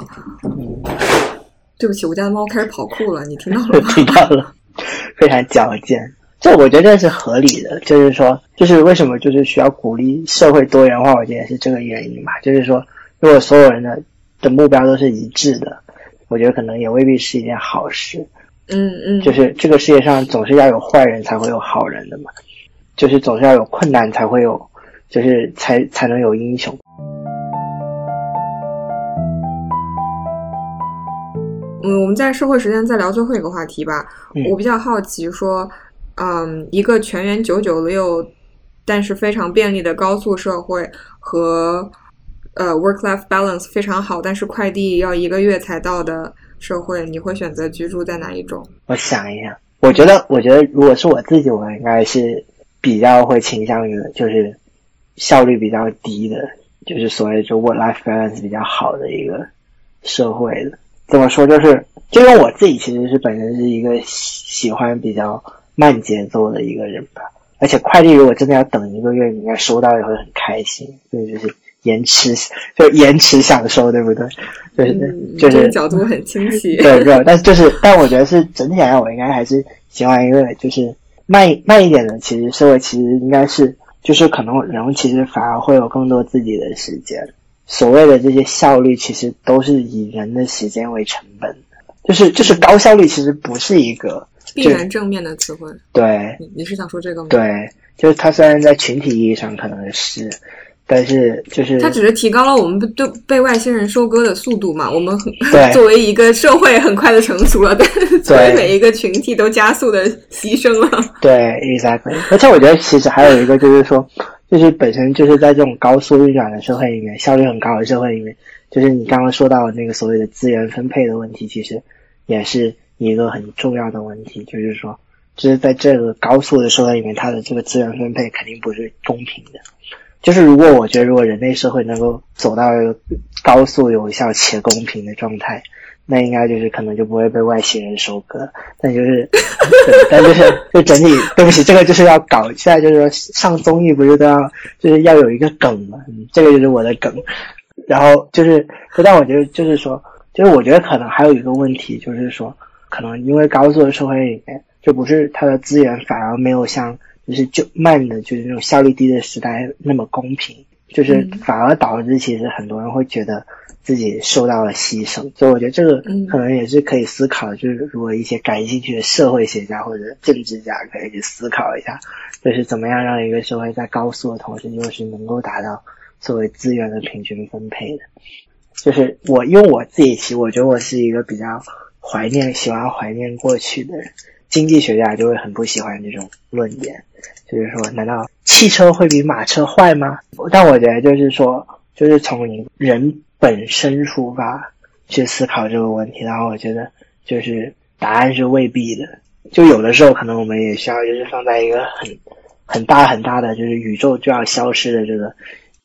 [1.77, 3.89] 对不起，我家的猫开始跑酷了，你听到了吗？
[3.93, 4.53] 听到了，
[5.17, 6.13] 非常矫健。
[6.39, 12.33] 这我觉得这是合理的，就是说，就是为什么就是需要鼓励社会多元化，我觉得也是这个原因吧。
[12.43, 12.83] 就是说，
[13.19, 14.01] 如果所有人的
[14.41, 15.79] 的目标都是一致的，
[16.27, 18.25] 我觉得可能也未必是一件好事。
[18.67, 22.31] 嗯嗯，就是这个世界上总是要有坏人才会有好人的嘛，
[22.95, 24.69] 就是总是要有困难才会有，
[25.09, 26.77] 就是才才能有英雄。
[31.83, 34.05] 嗯，我们在社会时间再聊最后一个话题吧。
[34.33, 35.69] 嗯我比较好奇说，
[36.15, 38.25] 嗯，一个全员九九六，
[38.85, 41.89] 但是非常便利的高速社会和
[42.55, 48.65] 呃 work life balance 非常好，但是快递要一个月才到的社会，你会选择居住在哪一种？
[48.87, 52.43] 我想一想，我觉得，我觉得如果是我自己，我应该是
[52.81, 54.57] 比较会倾向于就是
[55.17, 56.49] 效率比较低的，
[56.85, 59.45] 就是所谓就 work life balance 比较好的一个
[60.01, 60.79] 社会的。
[61.07, 61.45] 怎么说？
[61.45, 65.43] 就是就因为我自己其实是本身是一个喜喜欢比较
[65.75, 67.21] 慢节奏的一个人吧，
[67.59, 72.33] 而且快递如果真的要等一个月，你应该收到也会很开心，所以就是延迟，
[72.75, 74.27] 就延迟享受，对不对？
[74.77, 76.75] 就是、嗯，就是角度很清晰。
[76.77, 82.17] 对对，但是就是，但我觉得是整体来讲，我应该还是喜欢一个就是慢慢一点的。
[82.19, 87.33] 其实社会其实应该是，就是可能人其实反而会有更多自己的时间。
[87.67, 91.57] 所谓的这些效率，其实都是以人的时间为成本的。
[92.03, 100.29] 就是就是高效率，其实不是一个必然正面的词汇，对你你是想说这个吗？，对，就是它虽然在群体意义上可能是，
[100.85, 104.91] 但是就是它只是提高了我们对被外星人收割的速度嘛。
[104.91, 105.33] 我们很
[105.73, 111.15] 作为一个社会很快的成熟了， 但是作为每一个群体都加速的牺牲了。
[111.19, 112.15] 对，exactly。
[112.29, 114.07] 而且我觉得其实还有一个就是说，
[114.49, 118.35] 就是本身就是在这种高速运转的社会里面，效率很高的社会里面，
[118.69, 121.81] 就是你刚刚说到的那个所谓的资源分配的问题，其实
[122.25, 124.43] 也是一个很重要的问题。
[124.43, 124.99] 就是说，
[125.35, 129.59] 就是在这个高速的社会里面，它的这个资源分配肯定不是公平的。
[130.21, 132.97] 就是如果我觉得，如果人类社会能够走到一个
[133.43, 135.63] 高速、有效且公平的状态。
[136.07, 138.47] 那应该就是可能就不会被外星人收割，
[138.79, 139.27] 但就是，
[140.11, 142.51] 但就是就整体，对不起，这个就是要搞。
[142.51, 144.39] 现在就是说上综艺不是都要
[144.79, 145.97] 就是要有一个梗嘛，
[146.31, 147.11] 这个就是我的梗。
[147.87, 148.65] 然后就是，
[149.03, 150.01] 但我觉得就是说，
[150.33, 152.55] 就是我觉得可能还有一个问题，就是说，
[152.89, 160.55] 可能因为高速的社会里面，就不是它的资源反而没有像就是就慢的，就是那种效率低的时代那么公平，
[160.87, 163.45] 就是反而导致其实很多人会觉得。
[163.85, 167.53] 自己受到了牺牲，所以我觉得这个可能也是可以思考。
[167.53, 171.99] 就是如果一些感兴趣的社会学家或者政治家可以去思考一下，
[172.43, 175.83] 就是怎么样让一个社会在高速的同时，又是能够达到
[176.19, 178.03] 作为资源的平均分配的。
[178.73, 181.61] 就是我，因为我自己其实我觉得我是一个比较
[181.99, 184.07] 怀念、喜欢怀念过去的人。
[184.49, 187.03] 经济学家就会很不喜欢这种论点，
[187.47, 190.17] 就是说，难道汽车会比马车坏吗？
[190.51, 193.21] 但我觉得就是说，就是从人。
[193.45, 194.73] 本身出发
[195.07, 196.89] 去思考这个问题，然后我觉得
[197.25, 199.19] 就是答案是未必的。
[199.51, 202.17] 就有的时候可能我们也需要，就是放在一个很
[202.65, 205.35] 很大很大的就是宇宙就要消失的这个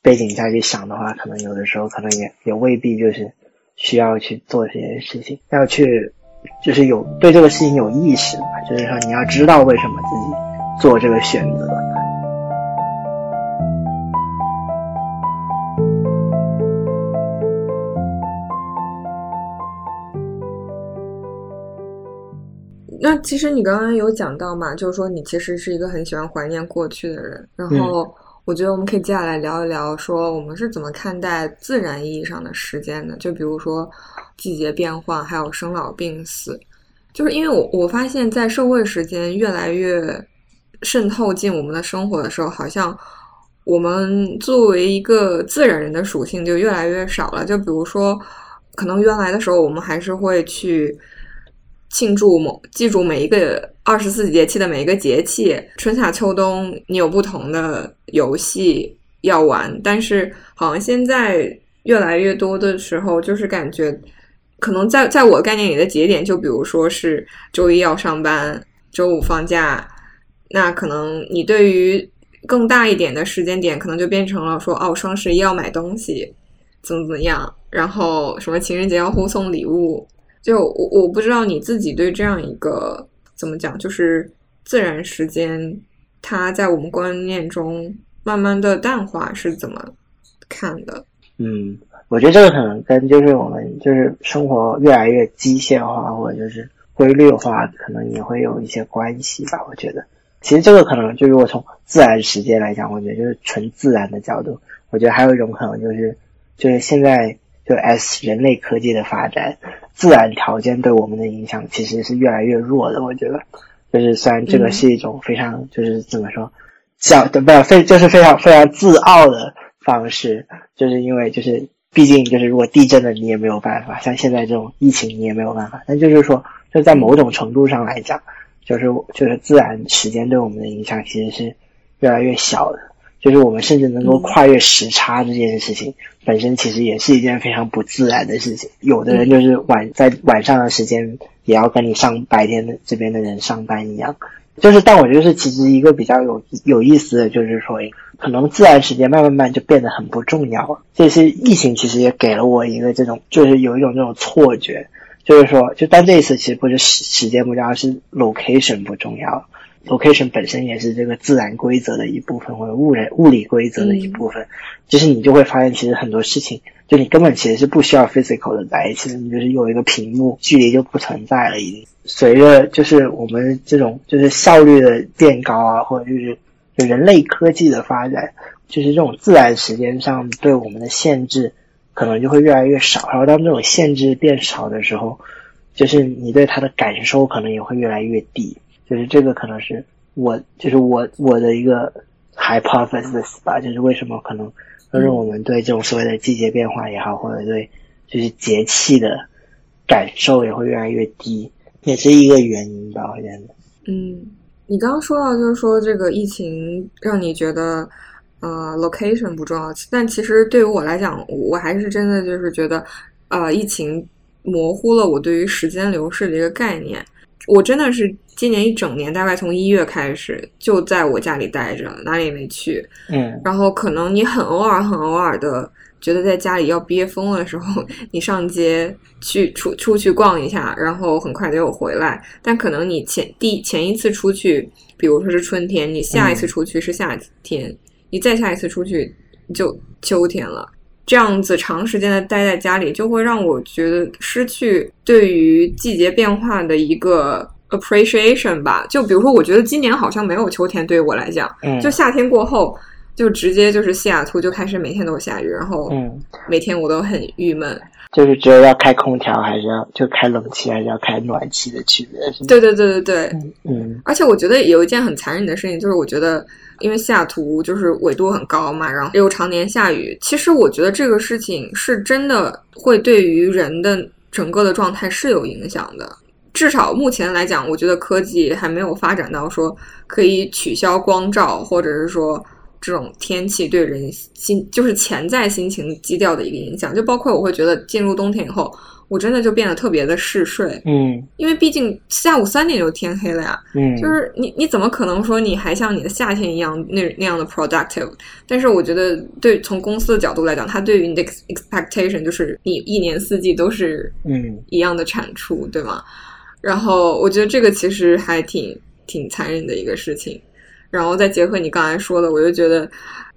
[0.01, 3.31] 背景下去想的话，可能有的时候可能也也未必就是
[3.75, 6.13] 需要去做这件事情，要去
[6.63, 11.80] 就是有对这个事情有意识嘛，就是说你要知道为什么自己做这个选择。
[23.11, 27.45] 那其实你刚刚有讲到嘛，就是说你其实是一个很喜欢怀念过去的人。
[27.57, 28.09] 然后
[28.45, 33.17] 我觉得我们可以接下来聊一聊，说我们是怎么看待自然意义上的时间的。
[33.17, 33.89] 就比如说
[34.37, 36.57] 季节变换，还有生老病死。
[37.11, 40.25] 就是因为我我发现，在社会时间越来越
[40.83, 42.97] 渗透进我们的生活的时候，好像
[43.65, 47.43] 我们作为一个自然人的属性就越来越少了。
[47.43, 48.17] 就比如说，
[48.75, 50.97] 可能原来的时候，我们还是会去。
[51.91, 61.45] 庆祝某记住每一个二十四节气的每一个节气，春夏秋冬你有不同的游戏要玩，但是好像现在
[61.83, 63.99] 越来越多的时候，就是感觉
[64.59, 69.85] 可能在在我概念里的节点，就比如说是周一要上班，周五放假，
[70.51, 72.09] 那可能你对于
[72.47, 76.33] 更大一点的时间点，可能就变成了说哦，双十一要买东西，
[76.81, 80.07] 怎么怎么样，然后什么情人节要互送礼物。
[80.41, 84.31] 就我我不知道你自己对这样一个怎么讲，就是
[84.63, 85.79] 自然时间，
[86.19, 89.79] 它在我们观念中慢慢的淡化是怎么
[90.49, 91.05] 看的？
[91.37, 91.77] 嗯，
[92.07, 99.63] 我觉得这个可能跟就是我们就是生活越来越机械化或者就是规律化，可能也会有一些关系吧。
[99.69, 100.05] 我觉得，
[100.41, 106.17] 其实这个可能就是我从自然时间来讲，我觉得就是纯自然的角度，我觉得还有一种可能就是
[106.57, 107.37] 就是现在。
[107.65, 109.57] 就 S 人类科技的发展，
[109.93, 113.03] 自然条件对我们的影响其实是越来越弱的。
[113.03, 113.41] 我觉得，
[113.93, 116.51] 就是虽然这个是一种非常就是怎么说，
[116.97, 125.83] 小的不非就是非常非常自傲的方式，就是因为就是毕竟就是如果地震了你也没有办法，像现在这种疫情你也没有办法。
[125.85, 126.43] 但就是说，
[126.73, 128.21] 就在某种程度上来讲，
[128.65, 131.55] 就是就是自然时间对我们的影响其实是
[131.99, 132.90] 越来越小的。
[133.21, 135.93] 就是我们甚至能够跨越时差这件事情，
[136.25, 138.69] 本身其实也是一件非常不自然的事情。
[138.79, 144.15] 有的人就是晚在晚上的时间，也要跟你上白天的这边的人上班一样。
[144.59, 147.77] 就是，但我觉得是其实一个比较有有意思的，就是说，
[148.17, 150.81] 可能自然时间慢慢慢就变得很不重要了。
[150.93, 154.87] 这是疫情其实也给了我一个这种，就是有一种这种错觉，
[155.23, 159.47] 就是说，就但这一次其实不是时时间不重要，是 location 不重要。
[159.85, 164.47] Location 本身也是这个自然规则的一部分，或者物人物理规则的一部分。
[164.87, 171.59] 就是你就会发现，其实很多事情，就你根本其实是不需要 physical 的在一起，你就是有一个屏幕，距离就不存在了。
[171.59, 176.37] 已经随着就是我们这种就是效率的变高啊，或者就是
[176.77, 178.33] 就人类科技的发展，
[178.67, 181.53] 就是这种自然时间上对我们的限制，
[181.93, 183.07] 可能就会越来越少。
[183.09, 185.19] 然后当这种限制变少的时候，
[185.73, 188.57] 就是你对它的感受可能也会越来越低。
[188.91, 189.85] 就是这个可能是
[190.15, 191.93] 我，就是我我的一个
[192.35, 194.51] hypothesis 吧，就是为什么可能，
[194.91, 197.69] 就是我们对这种所谓的季节变化也好，或者对
[198.05, 199.29] 就是节气的
[199.87, 201.49] 感受也会越来越低，
[201.85, 203.55] 也是一个原因吧，我觉得。
[203.87, 204.25] 嗯，
[204.67, 207.87] 你刚刚说到就是说这个疫情让你觉得
[208.41, 212.85] 呃，location 不重要，但其实对于我来讲，我还是真的就是觉得，
[213.29, 214.05] 呃，疫情
[214.43, 217.01] 模糊了我对于时间流逝的一个概念。
[217.47, 222.87] 我真的是今年一整年，大概从一月开始就在我家里待着，哪里也没去。
[223.09, 225.69] 嗯，然后可能你很偶尔、很偶尔的
[225.99, 232.23] 觉得在家里要憋疯了的时候， 你上街去出出去逛一下，然后很快就又回来。
[232.41, 237.75] 但可能你前第前一次出去，比如说是春天，你下一次出去是夏天，
[238.09, 239.15] 你再下一次出去
[239.53, 240.67] 就秋天了。
[241.11, 248.85] 这样子长时间的待在家里，就会让我觉得失去对于季节变化的一个 appreciation 吧。
[248.89, 252.79] 就比如说，我觉得今年好像没有秋天，对于我来讲，就夏天过后，
[253.13, 255.91] 就直接就是西雅图就开始每天都下雨，然后
[256.47, 257.77] 每天我都很郁闷。
[258.13, 262.21] 就是只有要开空调，还是要就开冷气，还是要开暖气的区别？
[262.47, 263.99] 对对对对对，嗯。
[264.05, 266.45] 而且我觉得有一件很残忍的事情，就是我觉得。
[266.81, 270.17] 因为西雅图就是纬度很高嘛，然后又常年下雨。
[270.21, 276.15] 其实我觉得这个事情是真的会对于人的整个的状态是有影响的。
[276.53, 279.75] 至少目前来讲，我觉得科技还没有发展到说
[280.07, 282.43] 可以取消光照，或者是说
[282.79, 286.93] 这种天气对人心就是潜在心情基调的一个影响。
[286.93, 288.73] 就包括我会觉得进入冬天以后。
[289.11, 298.09] 我真的就变得特别的嗜睡，嗯，因为毕竟下午三点就天黑了呀，嗯，就是你你怎么可能说你还像你的夏天一样那那样的 productive？
[298.47, 304.57] 但是我觉得对从公司的角度来讲，它对于你的 expectation 就是你一年四季都是嗯。
[304.69, 306.01] 一样的产出，对吗？
[306.61, 310.39] 然后我觉得这个其实还挺挺残忍的一个事情，
[310.91, 312.87] 然后再结合你刚才说的，我就觉得。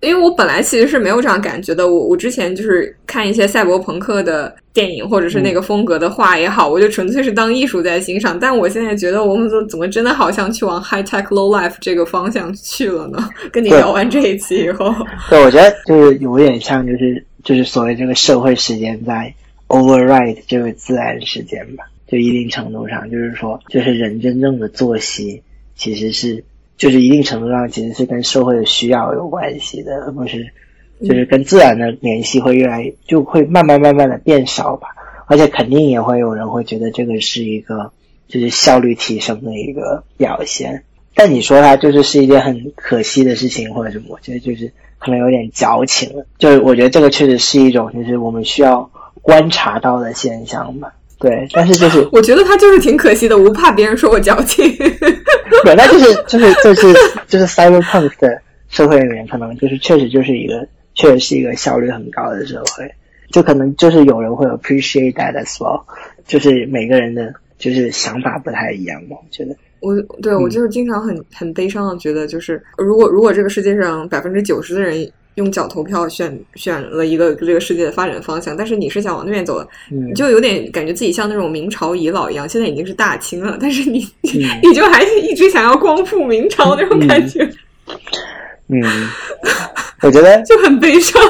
[0.01, 8.39] 因为我本来其实是没有这样感觉的，我我之前就是看一些赛博朋克的电影或者是那个风格的画也好，我就纯粹是当艺术在欣赏。
[8.39, 13.31] 但我现在觉得我们怎么真的好像去往 high tech low life 这个方向去了呢？
[13.51, 14.95] 跟你聊完这一期以后，
[15.31, 19.33] 对，我觉得就是有点像，就是就是所谓这个社会时间在
[19.69, 25.43] override 这个自然时间吧，就一定程度上就是说，就是人真正的作息
[25.77, 26.45] 其实是。
[26.77, 30.51] 就是一定程度上其实是跟社会的需要有关系的，而不是
[31.01, 34.89] 就是跟自然的联系会越来就会慢慢慢慢的变少吧。
[35.27, 37.93] 而且肯定也会有人会觉得这个是一个
[38.29, 40.85] 就是效率提升的一个表现。
[41.15, 46.27] 但你说它就是是一件很可惜的事情或者什么，我觉得就是可能有点矫情了。
[46.39, 48.91] 就是我觉得这个确实是一种就是我们需要
[49.23, 50.93] 观察到的现象吧。
[51.19, 54.67] 对，但是就是我觉得他就是挺可惜的，我不怕别人说我矫情。
[55.65, 56.93] 对，那就是就是就是
[57.29, 58.39] 就是 cyberpunk 的
[58.69, 62.91] 社会里面，可能就是确实就是一个确实是一个效率很高的社会，
[63.31, 65.83] 就可能就是有人会 appreciate that as well，
[66.27, 69.57] 就是每个人的就是想法不太一样嘛，我觉得。
[69.81, 75.11] 我对我就是经常很很悲伤的觉得，就是如果如果这个世界上百分之九十的人。
[75.35, 87.49] 用脚投票选选了一个这个世界的发展方向，但是你是想往那边走的，你就有点感觉自己像那种明朝遗老一样，现在已经是大清了， 但是你 你就还是一直想要光复明朝那种感觉。
[88.69, 88.83] 嗯，
[90.03, 91.21] 我觉得 就很悲伤，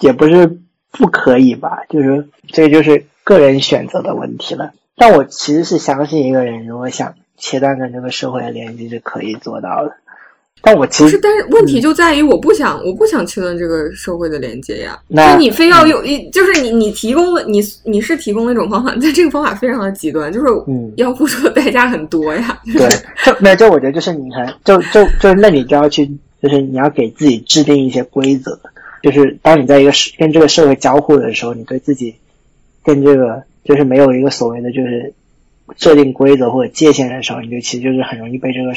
[0.00, 0.58] 也不是
[0.90, 4.72] 不可以吧，就是这就是个人选择的问题了。
[4.96, 9.96] 但我其实是相信一个人如果想切断跟这个社会的联系是可以做到的。
[10.64, 14.98] 但我其实，但是问题就在于，我不想，我不想切断这个社会的连接呀。
[15.08, 16.02] 那你非要用，
[16.32, 20.46] 就是你，你提供了，你你是提供了一种方法，但这个方法非常的极端，就是
[20.96, 22.58] 要付出的代价很多呀。
[22.72, 22.88] 对，
[23.26, 26.10] 就没有，就我觉得就是你看，就就就那你就要去，
[26.42, 28.58] 就是你要给自己制定一些规则，
[29.02, 32.14] 就是当你在一个社跟这个社会交互的时候，你对自己
[32.82, 35.12] 跟这个就是没有一个所谓的就是
[35.76, 38.72] 设定规则或者界限的时候，你就其实就是很容易被这个。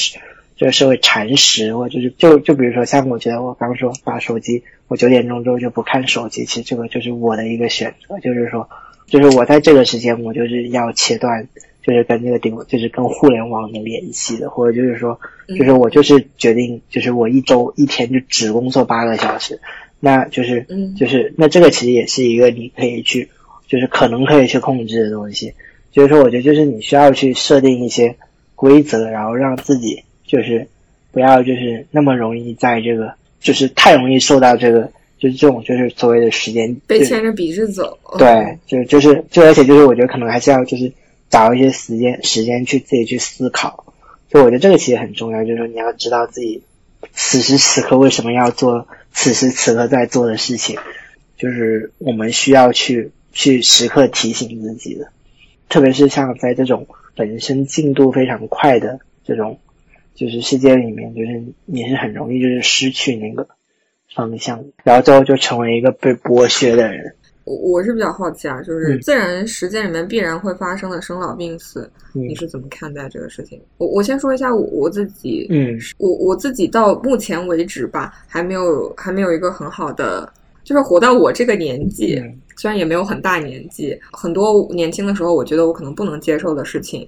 [0.58, 8.68] 这个社会蚕食，或者是就就比如说，像我觉得我刚说把手机，我九点钟之后就不看手机，其实这个就是我的一个选择，就是说，
[9.06, 11.48] 就是我在这个时间我就是要切断，
[11.86, 19.62] 就是跟这个顶，就是跟互联网的联系的，或者就是说，就是我就是决定，就是我一周一天就只工作八个小时，
[20.00, 20.66] 那就是，
[20.98, 23.30] 就是那这个其实也是一个你可以去，
[23.68, 25.54] 就是可能可以去控制的东西，
[25.92, 28.16] 就是说，我觉得就是你需要去设定一些
[28.56, 30.02] 规则，然后让自己。
[30.28, 30.68] 就是
[31.12, 37.98] 不要就是那么容易在这个，就是太容易受到这个，就是这种就是所谓的时间被牵着鼻子走。
[38.20, 40.92] 对，就就是就而且就是我觉得可能还是要就是
[41.30, 43.94] 找一些时间时间去自己去思考。
[44.30, 46.62] 就我觉得这个其实很重要，就是说你要知道自己
[47.14, 50.78] 此时此刻为什么要做此时此刻在做的事情，
[51.38, 55.08] 就是我们需要去去时刻提醒自己的，
[55.70, 59.58] 特别是像在这种本身进度非常快的这种。
[60.18, 63.48] 就是世界里面，就是你是很容易就是失去那个，
[64.16, 67.14] 方向，然后最后就成为一个被剥削的人。
[67.44, 73.62] 我我是比较好奇啊，就是自然实践里面必然会发生的生老病死，你是怎么看待这个事情？
[73.78, 82.20] 我我先说一下我我自己，嗯，我我自己到目前为止吧，还没有还没有一个很好的，就是活到我这个年纪，
[82.58, 87.08] 虽然也没有很大年纪，很多年轻的时候，我觉得我可能不能接受的事情，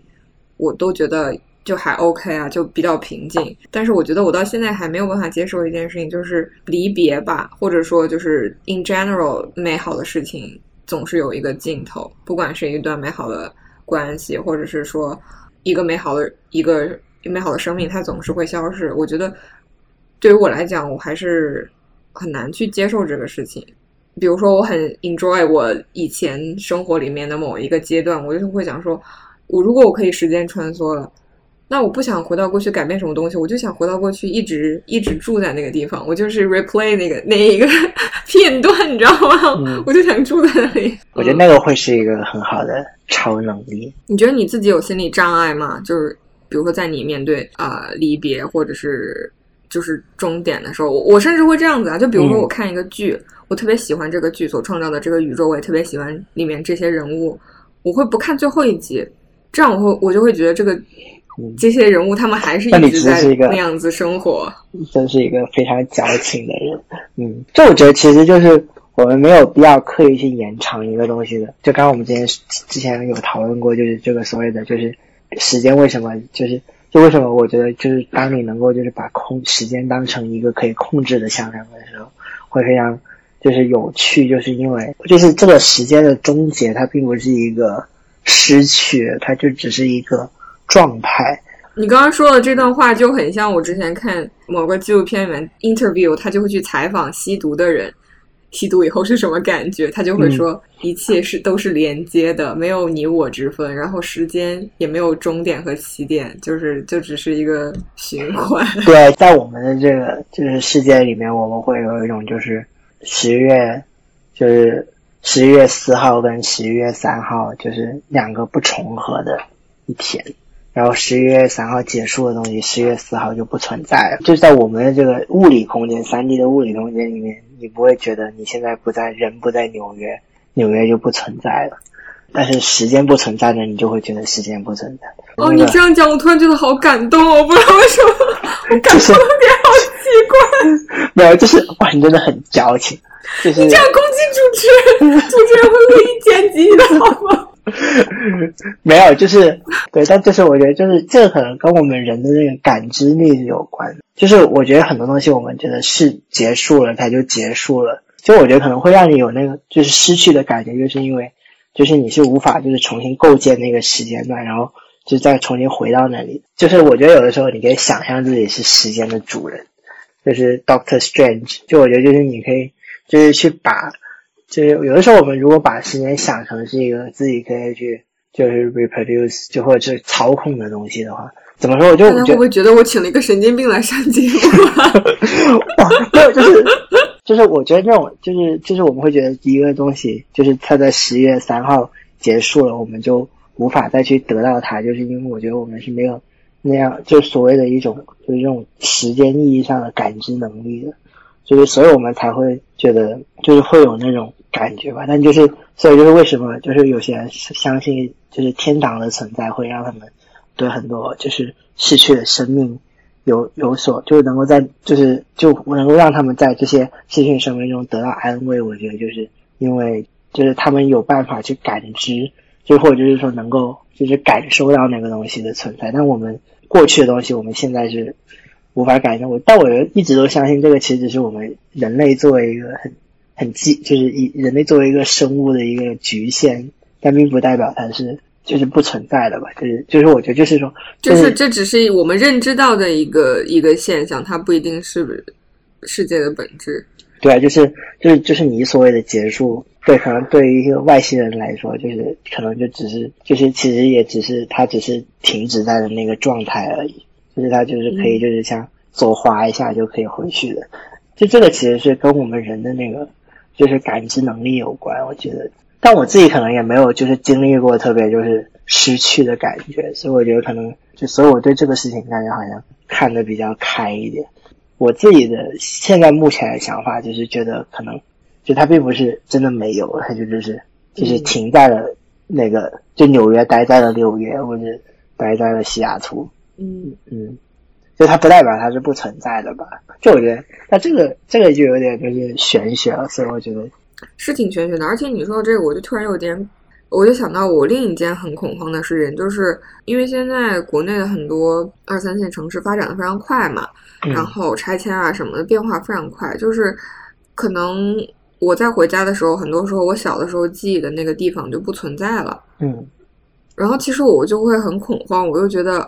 [0.58, 1.36] 我都觉得。
[1.64, 3.56] 就还 OK 啊，就比较平静。
[3.70, 13.54] 但是我觉得我到现在还没有办法接受一件事情，就是离别吧，或者说就是 in general 美好的事情总是有一个尽头，不管是一段美好的
[13.86, 15.20] 关系，或者是说
[15.64, 18.94] 一个美好的一个美好的生命，它总是会消逝。
[18.94, 19.32] 我觉得
[20.20, 21.70] 对于我来讲，我还是
[22.14, 23.64] 很难去接受这个事情。
[24.20, 29.00] 比如说，我很 enjoy 我以前生活里面的某一个阶段，我就会想说，
[29.48, 31.12] 我如果我可以时间穿梭了。
[31.72, 36.04] 那我不想回到过去改变什么东西，我就想回到过去，一直一直住在那个地方。
[36.08, 37.68] 我就是 replay 那个那一个
[38.26, 39.12] 片段，你知道
[39.62, 39.84] 吗？
[39.86, 40.98] 我就想住在那里。
[41.14, 43.94] 我觉得那个会是一个很好的超能力。
[44.08, 45.80] 你觉得你自己有心理障碍吗？
[45.86, 46.18] 就是
[46.50, 49.32] 比如说在你面对啊离别或者是
[49.70, 52.00] 就是终点的时候，我我甚至会这样子啊。
[52.00, 53.16] 就比如说我看一个剧，
[53.48, 57.40] 我特别喜欢这个剧所创造的这个宇宙，我也特别喜欢里面这些人物，
[57.84, 59.08] 我会不看最后一集，
[59.52, 60.76] 这样我会我就会觉得这个。
[61.58, 64.52] 这些人物他们还是一直在那样子生活，
[64.92, 66.80] 真是一个非常矫情的人。
[67.16, 68.66] 嗯，这我觉得其实就是
[68.96, 71.54] 我们没有必要刻意去延长一个东西的。
[71.64, 72.28] 就刚刚我们之前
[72.68, 74.96] 之前有讨论过，就是这个所谓的就是
[75.38, 76.62] 时间为什么就是
[76.92, 82.10] 就为什么我觉得就是当你能够就是把空时间当成一个可以控制的象征的时候，
[82.50, 83.00] 会非常
[83.42, 87.86] 就是有趣，就是因为就是这个时间的终结，它并不是一个
[88.24, 90.30] 失去，它就只是一个。
[90.70, 91.42] 状态，
[91.74, 97.92] 你刚刚说的这段话就很像我之前看某个纪录片里面 interview，他就会去采访吸毒的人，
[98.52, 99.90] 吸毒以后是什么感觉？
[99.90, 108.66] 他就会说一切是都是连接的，没有你我之分，然后时间也没有终点和起点，就是就只是一个循环。
[108.86, 112.64] 对，在我们的这个就是世界里面，我们会有一种就是
[113.02, 113.84] 十月，
[114.36, 114.88] 就是
[115.24, 119.40] 十一月四号跟十一月三号就是两个不重合的
[119.88, 120.24] 一天。
[120.74, 124.18] 然后十一月三号结束的东西，十月四号就不存在了。
[124.24, 130.22] 就是在我们的这个物理空间，三 D 的物理空间里面，你不会觉得你现在不在，人不在纽约，
[130.54, 131.78] 纽约就不存在了。
[132.32, 135.08] 但是时间不存在呢，你就会觉得时间不存在。
[135.44, 138.10] 哦，你这样讲，我突然觉得好感动，我不知道为什么，
[138.70, 141.10] 我感动的点好奇怪。
[141.14, 143.00] 没有，就是哇，你真的很矫情。
[143.44, 144.68] 就是你这样攻击主持
[145.08, 147.39] 人，主持人会恶意剪辑的好吗？
[148.84, 149.62] 没有，就是
[149.92, 153.98] 对，但就是我觉得，就是这可能跟我们人的那个感知力有关。
[154.16, 158.04] 就是我觉得很多东西，我们觉得是结束了，它就结束了。
[158.18, 161.32] 就我觉得可能会让你有那个就是失去的感觉，就是因为
[161.74, 164.74] 就是你是无法就是重新构建那个时间段，然后
[165.06, 166.44] 就再重新回到那里。
[166.58, 169.66] 就是我觉得有的时候你可以想象自己是时间的主人，
[170.26, 171.60] 就是 Doctor Strange。
[171.68, 172.74] 就我觉得就是你可以
[173.08, 173.92] 就是去把。
[174.50, 181.90] 就是有的时候，我们如果把时间想成是一个自己可以去就是 reproduce 就或者是操控的东西的话，怎么说？
[181.90, 184.38] 我就会不会觉得我请了一个神经病来上节目？
[186.14, 186.64] 没有，就是
[187.26, 196.22] 就是我觉得这种就是就是我们会觉得一个东西就是它在十月三号结束了，我们就无法再去得到它，就是因为我觉得我们是没有
[196.62, 200.94] 那样就所谓的一种就是这种时间意义上的感知能力的，
[201.44, 204.34] 就是所以我们才会觉得就是会有那种。
[204.52, 210.10] 感觉吧，但就是，所以就是为什么，就是有些人相信，就是天堂的存在会让他们
[210.56, 212.80] 对很多就是逝去的生命
[213.26, 218.60] 有有所，就是能够在就是就能够让他们在这些逝去生命中得到安慰。
[218.60, 219.30] 我觉得就是
[219.60, 222.32] 因为就是他们有办法去感知，
[222.64, 225.92] 就或者就是说能够就是感受到那个东西的存在。
[225.92, 228.16] 但我们过去的东西，我们现在是
[228.74, 229.30] 无法感受。
[229.30, 232.96] 我但我一直都相信，这个其实是我们人类作为一个很。
[233.40, 236.70] 很基，就是以人类作为一个生物的一个局限，
[237.00, 239.48] 但并不代表它是就是不存在的吧？
[239.54, 245.24] 就是就是我觉得就是说，就是这只是我们认知到的一个一个现象，它不一定是
[245.84, 246.86] 世界的本质。
[247.22, 247.66] 对啊，就是
[248.02, 257.06] 就是就是你所谓的结束，对，可能对于一个外星人来说，就是可能就只是就是其实也只是它只是停止在的那个状态而已，
[257.38, 260.68] 就是它就是可以就是像左滑一下就可以回去的，
[261.16, 263.08] 就这个其实是跟我们人的那个。
[263.60, 265.52] 就是感知能力有关，我觉得，
[265.82, 274.26] 但我自己可能也没有就是经历过特别就是失去的感觉，所以我觉得可能就所以我对这个事情感觉好像看得比较开一点。
[274.78, 278.00] 我自己的现在目前的想法就是觉得可能，
[278.46, 280.62] 就它并不是真的没有，它就就是
[280.94, 281.94] 就是停在了
[282.28, 284.64] 那个，就纽约待在了纽约，或者
[285.18, 286.30] 待在了西雅图。
[286.56, 287.38] 嗯嗯，
[288.00, 289.68] 就它不代表它是不存在的吧？
[290.02, 293.64] 就我觉得，那这个这个就有点就是玄学了，所以我觉得
[294.18, 294.86] 是挺玄学的。
[294.86, 296.50] 而且你说的这个，我就突然有点。
[296.92, 303.68] 我就想到我另一件很恐慌的事情，就是因为现在国内的很多二三线城市发展的非常快嘛，
[304.08, 306.76] 然后拆迁啊什么的变化非常快，就是
[307.36, 307.96] 可能
[308.40, 312.84] 我在回家的时候，很多时候我小的时候记忆的那个地方就不存在了，嗯，
[313.56, 315.88] 然后其实我就会很恐慌，我就觉得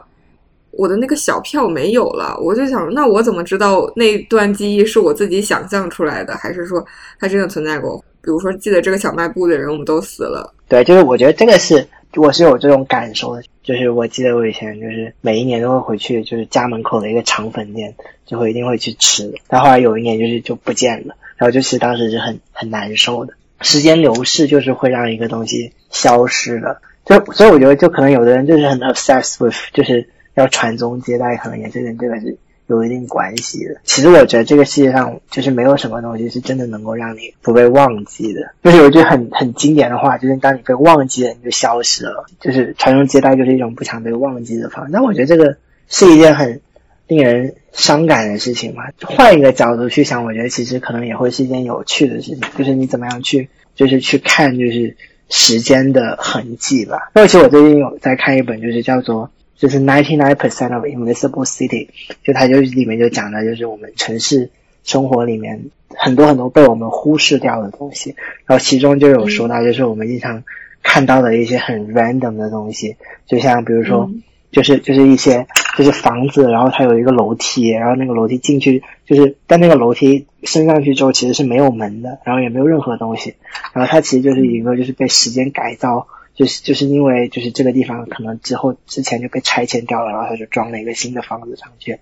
[0.72, 6.86] 我的那个小票没有了，我就想，那我怎么知道那段记忆是我自己想象出来的，还是说
[7.19, 8.03] 它真的存在过？
[8.24, 10.53] 比如说，记得这个小卖部的人，我们都死了。
[10.67, 13.41] 对，就是我觉得这个是我是有这种感受的。
[13.63, 17.93] 就是我记得我以前就是每一年都会回去，就是家门口的一个肠粉店，
[18.26, 19.34] 就会一定会去吃。
[19.47, 23.34] 但后来有一年就是就不见了，然后就其实当时是很很难受的。
[23.61, 26.80] 时间流逝就是会让一个东西消失的。
[27.05, 32.38] 就所以我觉得，就可能有的人就是很 obsessed with，就是要传宗接代，可能也是跟这个是。
[32.67, 33.82] 有一定关系的。
[33.84, 38.53] 其实我觉得这个世界上就是没有什么东西是真的能够让你不被忘记的。
[38.63, 42.25] 就是有一句很很经典的话，就是当你被忘记了，你就消失了。
[42.39, 44.91] 就是传宗接代就是一种不想被忘记的方式。
[44.93, 45.57] 但我觉得这个
[45.89, 46.61] 是一件很
[47.07, 48.84] 令人伤感的事情嘛。
[49.01, 52.39] 换一个角度去想，我觉得其实可能也会是一件有趣的事情。
[52.57, 54.95] 就是你怎么样去，就是去看，就是
[55.27, 57.11] 时间的痕迹吧。
[57.15, 59.29] 那其实我最近有在看一本，就是叫做。
[59.62, 61.89] 就是 ninety nine percent of invisible city，
[62.24, 64.49] 就它就是里面就讲的，就是我们城市
[64.84, 68.16] 生活里面很多很多被我们忽视掉的东西。
[68.47, 70.43] 然后其中就有说到，就是我们经常
[70.82, 72.95] 看到的一些很 random 的东西，
[73.28, 74.09] 就像比如说，
[74.51, 75.45] 就是就是一些
[75.78, 83.36] 就是房子，然后它有一个楼梯，然后那个楼梯进去就是，但那个楼梯升上去之后其实是没有门的，然后也没有任何东西，
[83.74, 86.07] 然后它其实就是一个就是被时间改造。
[86.34, 91.99] 就是就是因为就是这个地方可能之后之前就被拆迁掉了，然后他就装了一个新的房子上去，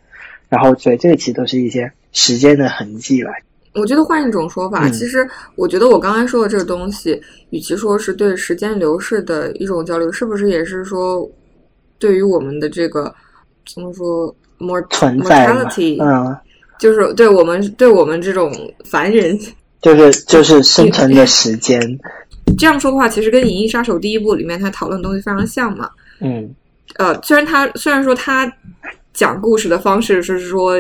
[0.48, 3.32] 然后所以这个其实都是一些时间的痕迹吧。
[3.74, 7.22] 我觉得换一种说法，其实我觉得我刚才说的这个东西，
[7.52, 11.30] 与其说是对时间流逝的一种交流，是不是也是说
[11.98, 13.14] 对于我们的这个
[13.72, 16.36] 怎么说 mortality，嗯，
[16.80, 18.52] 就是对我们对我们这种
[18.86, 19.40] 凡人，
[19.82, 21.80] 就是就是生存的时间。
[22.58, 25.90] 这样说的话，其实跟《银翼杀手》第一部里面他讨论的东西非常像嘛。
[26.22, 26.54] 嗯，
[26.98, 28.52] 呃，虽然他虽然说他
[29.14, 30.76] 讲故事的方式是说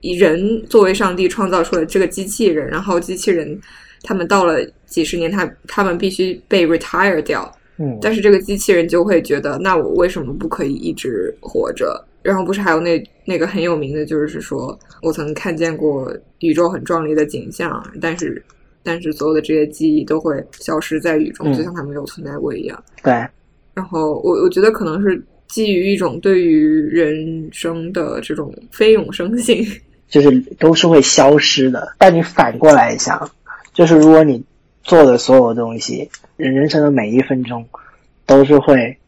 [0.00, 3.60] 以人作为上帝创造出了这个机器人，然后机器人
[4.02, 7.50] 他们到了几十年，他他们必须被 retire 掉。
[7.78, 12.04] 嗯，但是这个机器人就会觉得，那我为什么不可以一直活着？
[12.22, 18.42] 然后不是还有那那个很有名的，就是说我曾看见过宇宙很壮丽的景象，但是。
[18.90, 22.84] 但是所有的这些记忆都会消失在雨中，就像它没有存在过一样。
[23.04, 23.12] 对。
[23.72, 29.64] 然后我我觉得可能是基于一种对于人生的这种非永生性，
[30.10, 31.94] 就是都是会消失的。
[31.98, 33.30] 但你反过来想，
[33.72, 34.42] 就是如果你
[34.82, 37.68] 做的所有东西，人人生的每一分钟，
[38.26, 38.98] 都是会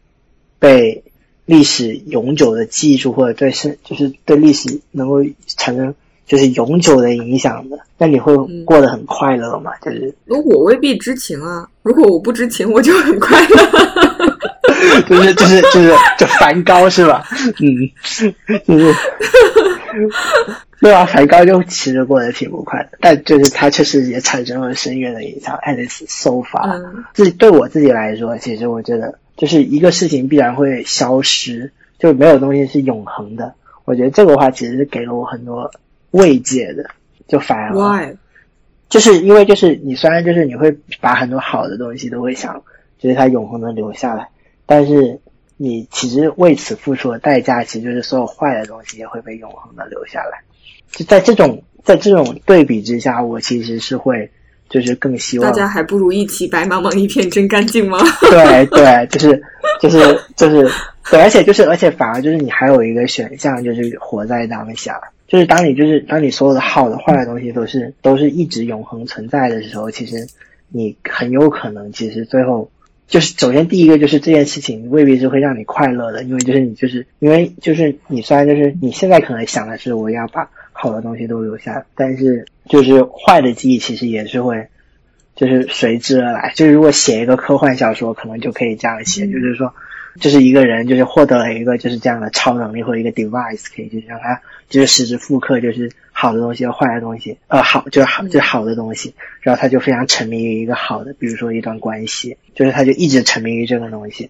[0.59, 1.03] 被
[1.45, 5.93] 历史永久的记住，或者对是就是对历史能够产生。
[6.25, 9.71] 就是永久的影响的，那你会过得很快乐吗？
[9.81, 11.67] 就是，我未必知情啊。
[11.81, 13.57] 如果我不知情，我就很快乐。
[15.07, 17.23] 就是就是就是就梵高是吧？
[17.59, 18.93] 嗯，就是，
[20.81, 25.57] 对啊，梵高就其实过得挺不快的，但就是他确实也产生了深远的影响。
[25.61, 26.69] 爱丽丝手法，
[27.13, 33.53] 自己对我自己来说，其实我觉得就是一个事情必然会消失，就没有东西是永恒的。
[33.85, 35.71] 我觉得这个话其实是给了我很多。
[36.13, 36.89] 慰藉的，
[37.27, 38.17] 就反而，
[38.87, 42.63] 就是因为就是你虽然就是你会把很多好的东西都会想，
[42.99, 44.29] 就是它永恒的留下来，
[44.67, 45.19] 但是
[45.57, 50.43] 你其实为此付出的代价，其实就是所有坏的东西也会被永恒的留下来。
[50.91, 54.29] 就在这种在这种对比之下，我其实是会
[54.69, 57.97] 就是更希望大家还不如一起白茫茫一片真干净吗？
[58.21, 59.41] 对对，就是
[59.81, 60.71] 就是就是
[61.09, 65.01] 对，而且就是而且反而就是你还有一个选项，就是活在当下。
[65.33, 70.27] 就是当你就是当你所有的好的坏的东西都是都是一直永恒存在的时候，其实
[70.69, 72.69] 你很有可能其实最后
[73.07, 84.67] 就是首先第一个就是这件事情未必是会让你快乐的，因为就是你就是因为就是你虽然就是你现在可能想的是我要把好的东西都留下，但是就是坏的记忆其实也是会
[85.35, 86.53] 就是随之而来。
[86.55, 89.73] 就是如果写一个科幻小说，可能就可以这样写，就是说。
[90.19, 104.29] 就是一个人，就是获得了一个就是这样的超能力或者一个 device，可以就是让他就是实时复刻，就是好的东西和坏的东西，呃，好就是好就是好的东西，然后他就非常沉迷于一个好的，比如说一段关系，就是他就一直沉迷于这个东西，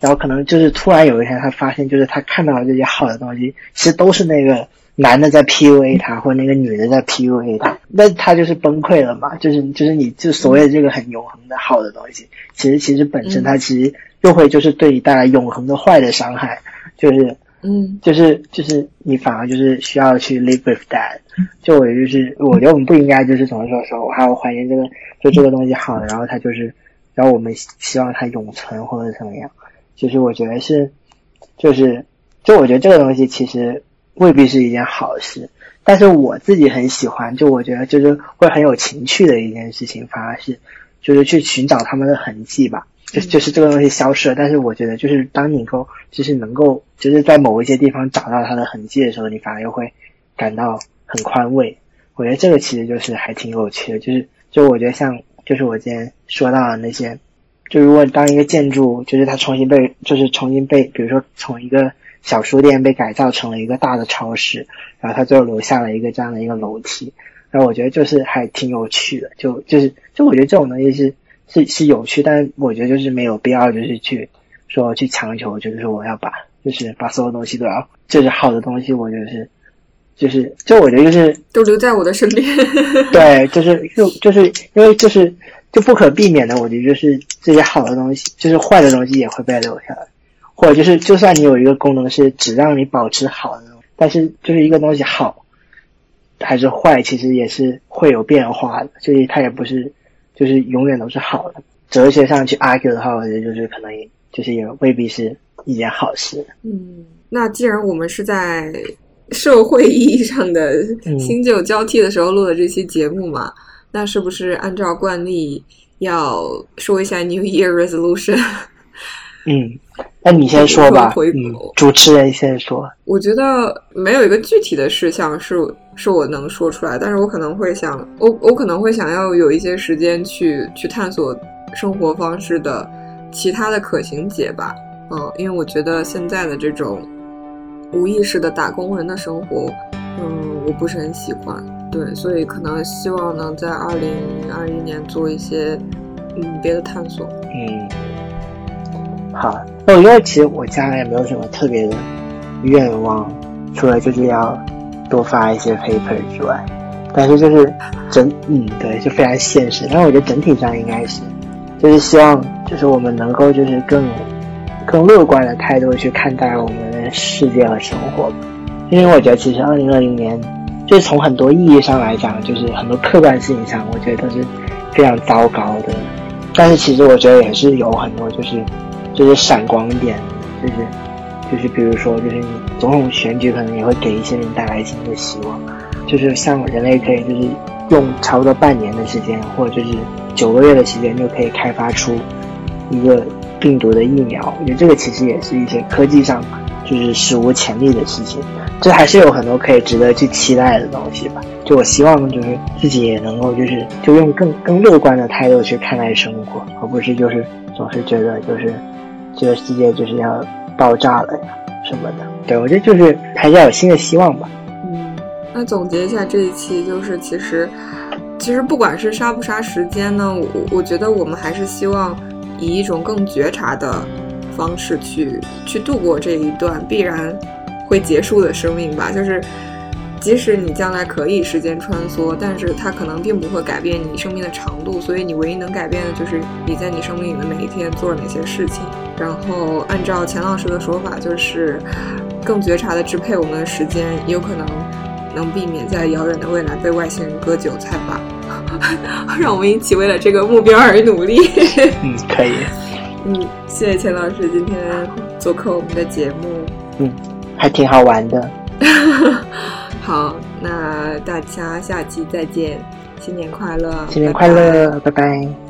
[0.00, 16.60] 然后可能就是突然有一天他发现，就是他看到的这些好的东西，其实都是那个男的在 PUA 他，或者那个女的在 PUA 他，那他就是崩溃了嘛，就是就是你就所谓的这个很永恒的好的东西，其实其实本身它其实又会就是对你带来永恒的坏的伤害，
[16.96, 17.36] 就是。
[17.66, 21.20] 嗯，就是就是你反而就是需要去 live with that，
[21.62, 24.82] 就我就是我觉得我们不应该就是总是说说我还要怀念这个
[25.22, 26.74] 就这个东西好，然后它就是，
[27.14, 29.50] 然后我们希望它永存或者怎么样，
[29.96, 30.92] 就是我觉得是，
[31.56, 32.04] 就是
[32.42, 33.82] 就我觉得这个东西其实
[34.14, 35.50] 未必是一件好事，
[35.84, 40.58] 但是我自己很喜欢，就我觉得就是会很有情趣的一件事情，反而是
[41.02, 42.86] 就是去寻找他们的痕迹吧。
[43.06, 49.92] 就就是这个东西消失了，但是我觉得就是当你够就是能够就是在某一些地方找到它的痕迹的时候，你反而又会
[50.36, 51.78] 感到很宽慰。
[52.16, 57.18] 我觉得这个其实就是还挺有趣的，就是就我觉得像就是我今天说到的那些，
[57.68, 61.92] 就如果当一个建筑就是它重新被就是重新被比如说从一个
[62.24, 64.66] 小书店被改造成了一个大的超市，
[64.98, 67.12] 然后它最后留下了一个这样的一个楼梯，
[67.52, 71.14] 然后我觉得就是还挺有趣的，就就是就我觉得这种东西是。
[71.46, 74.30] 是是有趣，但我觉得就是没有必要，就是去
[74.66, 76.32] 说去强求，就是说我要把，
[76.64, 79.48] 就是把所有东西都要，就是好的东西，我觉得是，
[80.16, 82.42] 就是就我觉得就是都留在我的身边。
[83.12, 85.32] 对，就是就就是因为就是
[85.70, 90.06] 就不可避免的，我觉得就是这些好的东西，就是坏的东西也会被留下来，
[90.54, 95.44] 或者就是就算你有一个功能是只让你保持好的，但是就是一个东西好
[96.40, 99.92] 还是坏，其实也是会有变化的，所以它也不是。
[100.36, 101.62] 就是永远都是好的。
[101.88, 103.88] 哲学上去 argue 的话，我觉得就是可能
[104.32, 106.44] 就是也未必是一件好事。
[106.64, 108.72] 嗯，那既然我们是在
[109.30, 110.82] 社会意义上的
[111.20, 113.52] 新旧交替的时候录的这期节目嘛，
[113.92, 115.64] 那是不是按照惯例
[116.00, 116.42] 要
[116.78, 118.36] 说一下 New Year Resolution？
[119.46, 119.78] 嗯。
[120.24, 122.88] 那你先说吧，嗯，主持人先说。
[123.04, 125.56] 我觉得没有一个具体的事项是
[125.94, 131.38] 是我能说出来，但是我可能会想，我我可能会想要有一些时间去去探索
[131.74, 132.88] 生活方式的
[133.30, 134.74] 其他的可行解吧，
[135.10, 137.06] 嗯，因为我觉得现在的这种
[137.92, 141.62] 无意识的打工人的生活，嗯，我不是很喜欢，
[141.92, 144.10] 对，所以可能希望能在二零
[144.58, 145.78] 二一年做一些
[146.34, 147.83] 嗯别的探索，嗯。
[149.34, 151.96] 好，那我因为其实我将来也没有什么特别的
[152.62, 153.28] 愿望，
[153.74, 154.56] 除了就是要
[155.10, 156.64] 多发一些 paper 之外，
[157.12, 157.74] 但是就是
[158.10, 159.86] 整，嗯，对，就非常现实。
[159.90, 161.20] 但是我觉得整体上应该是，
[161.80, 164.08] 就是希望就是我们能够就是更
[164.86, 168.32] 更乐观的态度去看待我们的世界和生活，
[168.88, 170.40] 因为我觉得其实二零二零年
[170.86, 174.44] 就是从很多意义上来讲，就是很多客观事情上，我觉得都是
[174.92, 175.92] 非常糟糕的。
[176.54, 178.62] 但是其实我觉得也是有很多就是。
[179.14, 180.18] 就是闪光点，
[180.60, 180.74] 就是
[181.50, 182.46] 就是比如说，就是你
[182.78, 185.60] 总统选举可能也会给一些人带来新的希望，
[186.06, 187.48] 就是像人类可以就是
[187.90, 189.96] 用差不多半年的时间，或者就是
[190.34, 192.18] 九个月的时间就可以开发出
[192.90, 193.24] 一个
[193.60, 196.42] 病毒的疫苗，我觉得这个其实也是一些科技上
[196.84, 198.42] 就是史无前例的事情，
[198.80, 201.40] 这还是有很多可以值得去期待的东西吧。
[201.64, 207.46] 就我希望就是自己也能够就是就用更更乐观的态度去看待生活，而不是就是
[207.76, 208.74] 总是觉得就是。
[209.36, 210.44] 这个世界就是要
[210.76, 211.56] 爆炸了呀，
[211.88, 212.26] 什么的。
[212.46, 214.48] 对我觉得就是还是要有新的希望吧。
[214.68, 215.16] 嗯，
[215.52, 217.68] 那总结一下这一期，就是其实，
[218.38, 222.16] 其实不管是杀不杀时间呢，我我觉得我们还是希望
[222.58, 224.04] 以一种更觉察的
[224.56, 227.34] 方式去去度过这一段必然
[227.86, 229.42] 会结束的生命吧，就是。
[230.24, 234.98] 即使你将来可以时间穿梭，但是它可能并不会改变你生命的长度。
[234.98, 238.82] 所以你唯一能改变的就是你在你生命里的每一天做了哪些事情。
[239.18, 241.78] 然后按照钱老师的说法，就是
[242.42, 244.66] 更觉察的支配我们的时间，有可能
[245.34, 248.18] 能避免在遥远的未来被外星人割韭菜吧。
[249.38, 251.38] 让我们一起为了这个目标而努力。
[252.02, 252.54] 嗯，可以。
[253.26, 254.78] 嗯，谢谢钱老师今天
[255.38, 256.64] 做客我们的节目。
[256.96, 257.12] 嗯，
[257.58, 258.50] 还挺好玩的。
[260.04, 262.78] 好，那大家下期再见，
[263.20, 264.06] 新年快乐！
[264.10, 265.63] 新年快乐，拜拜。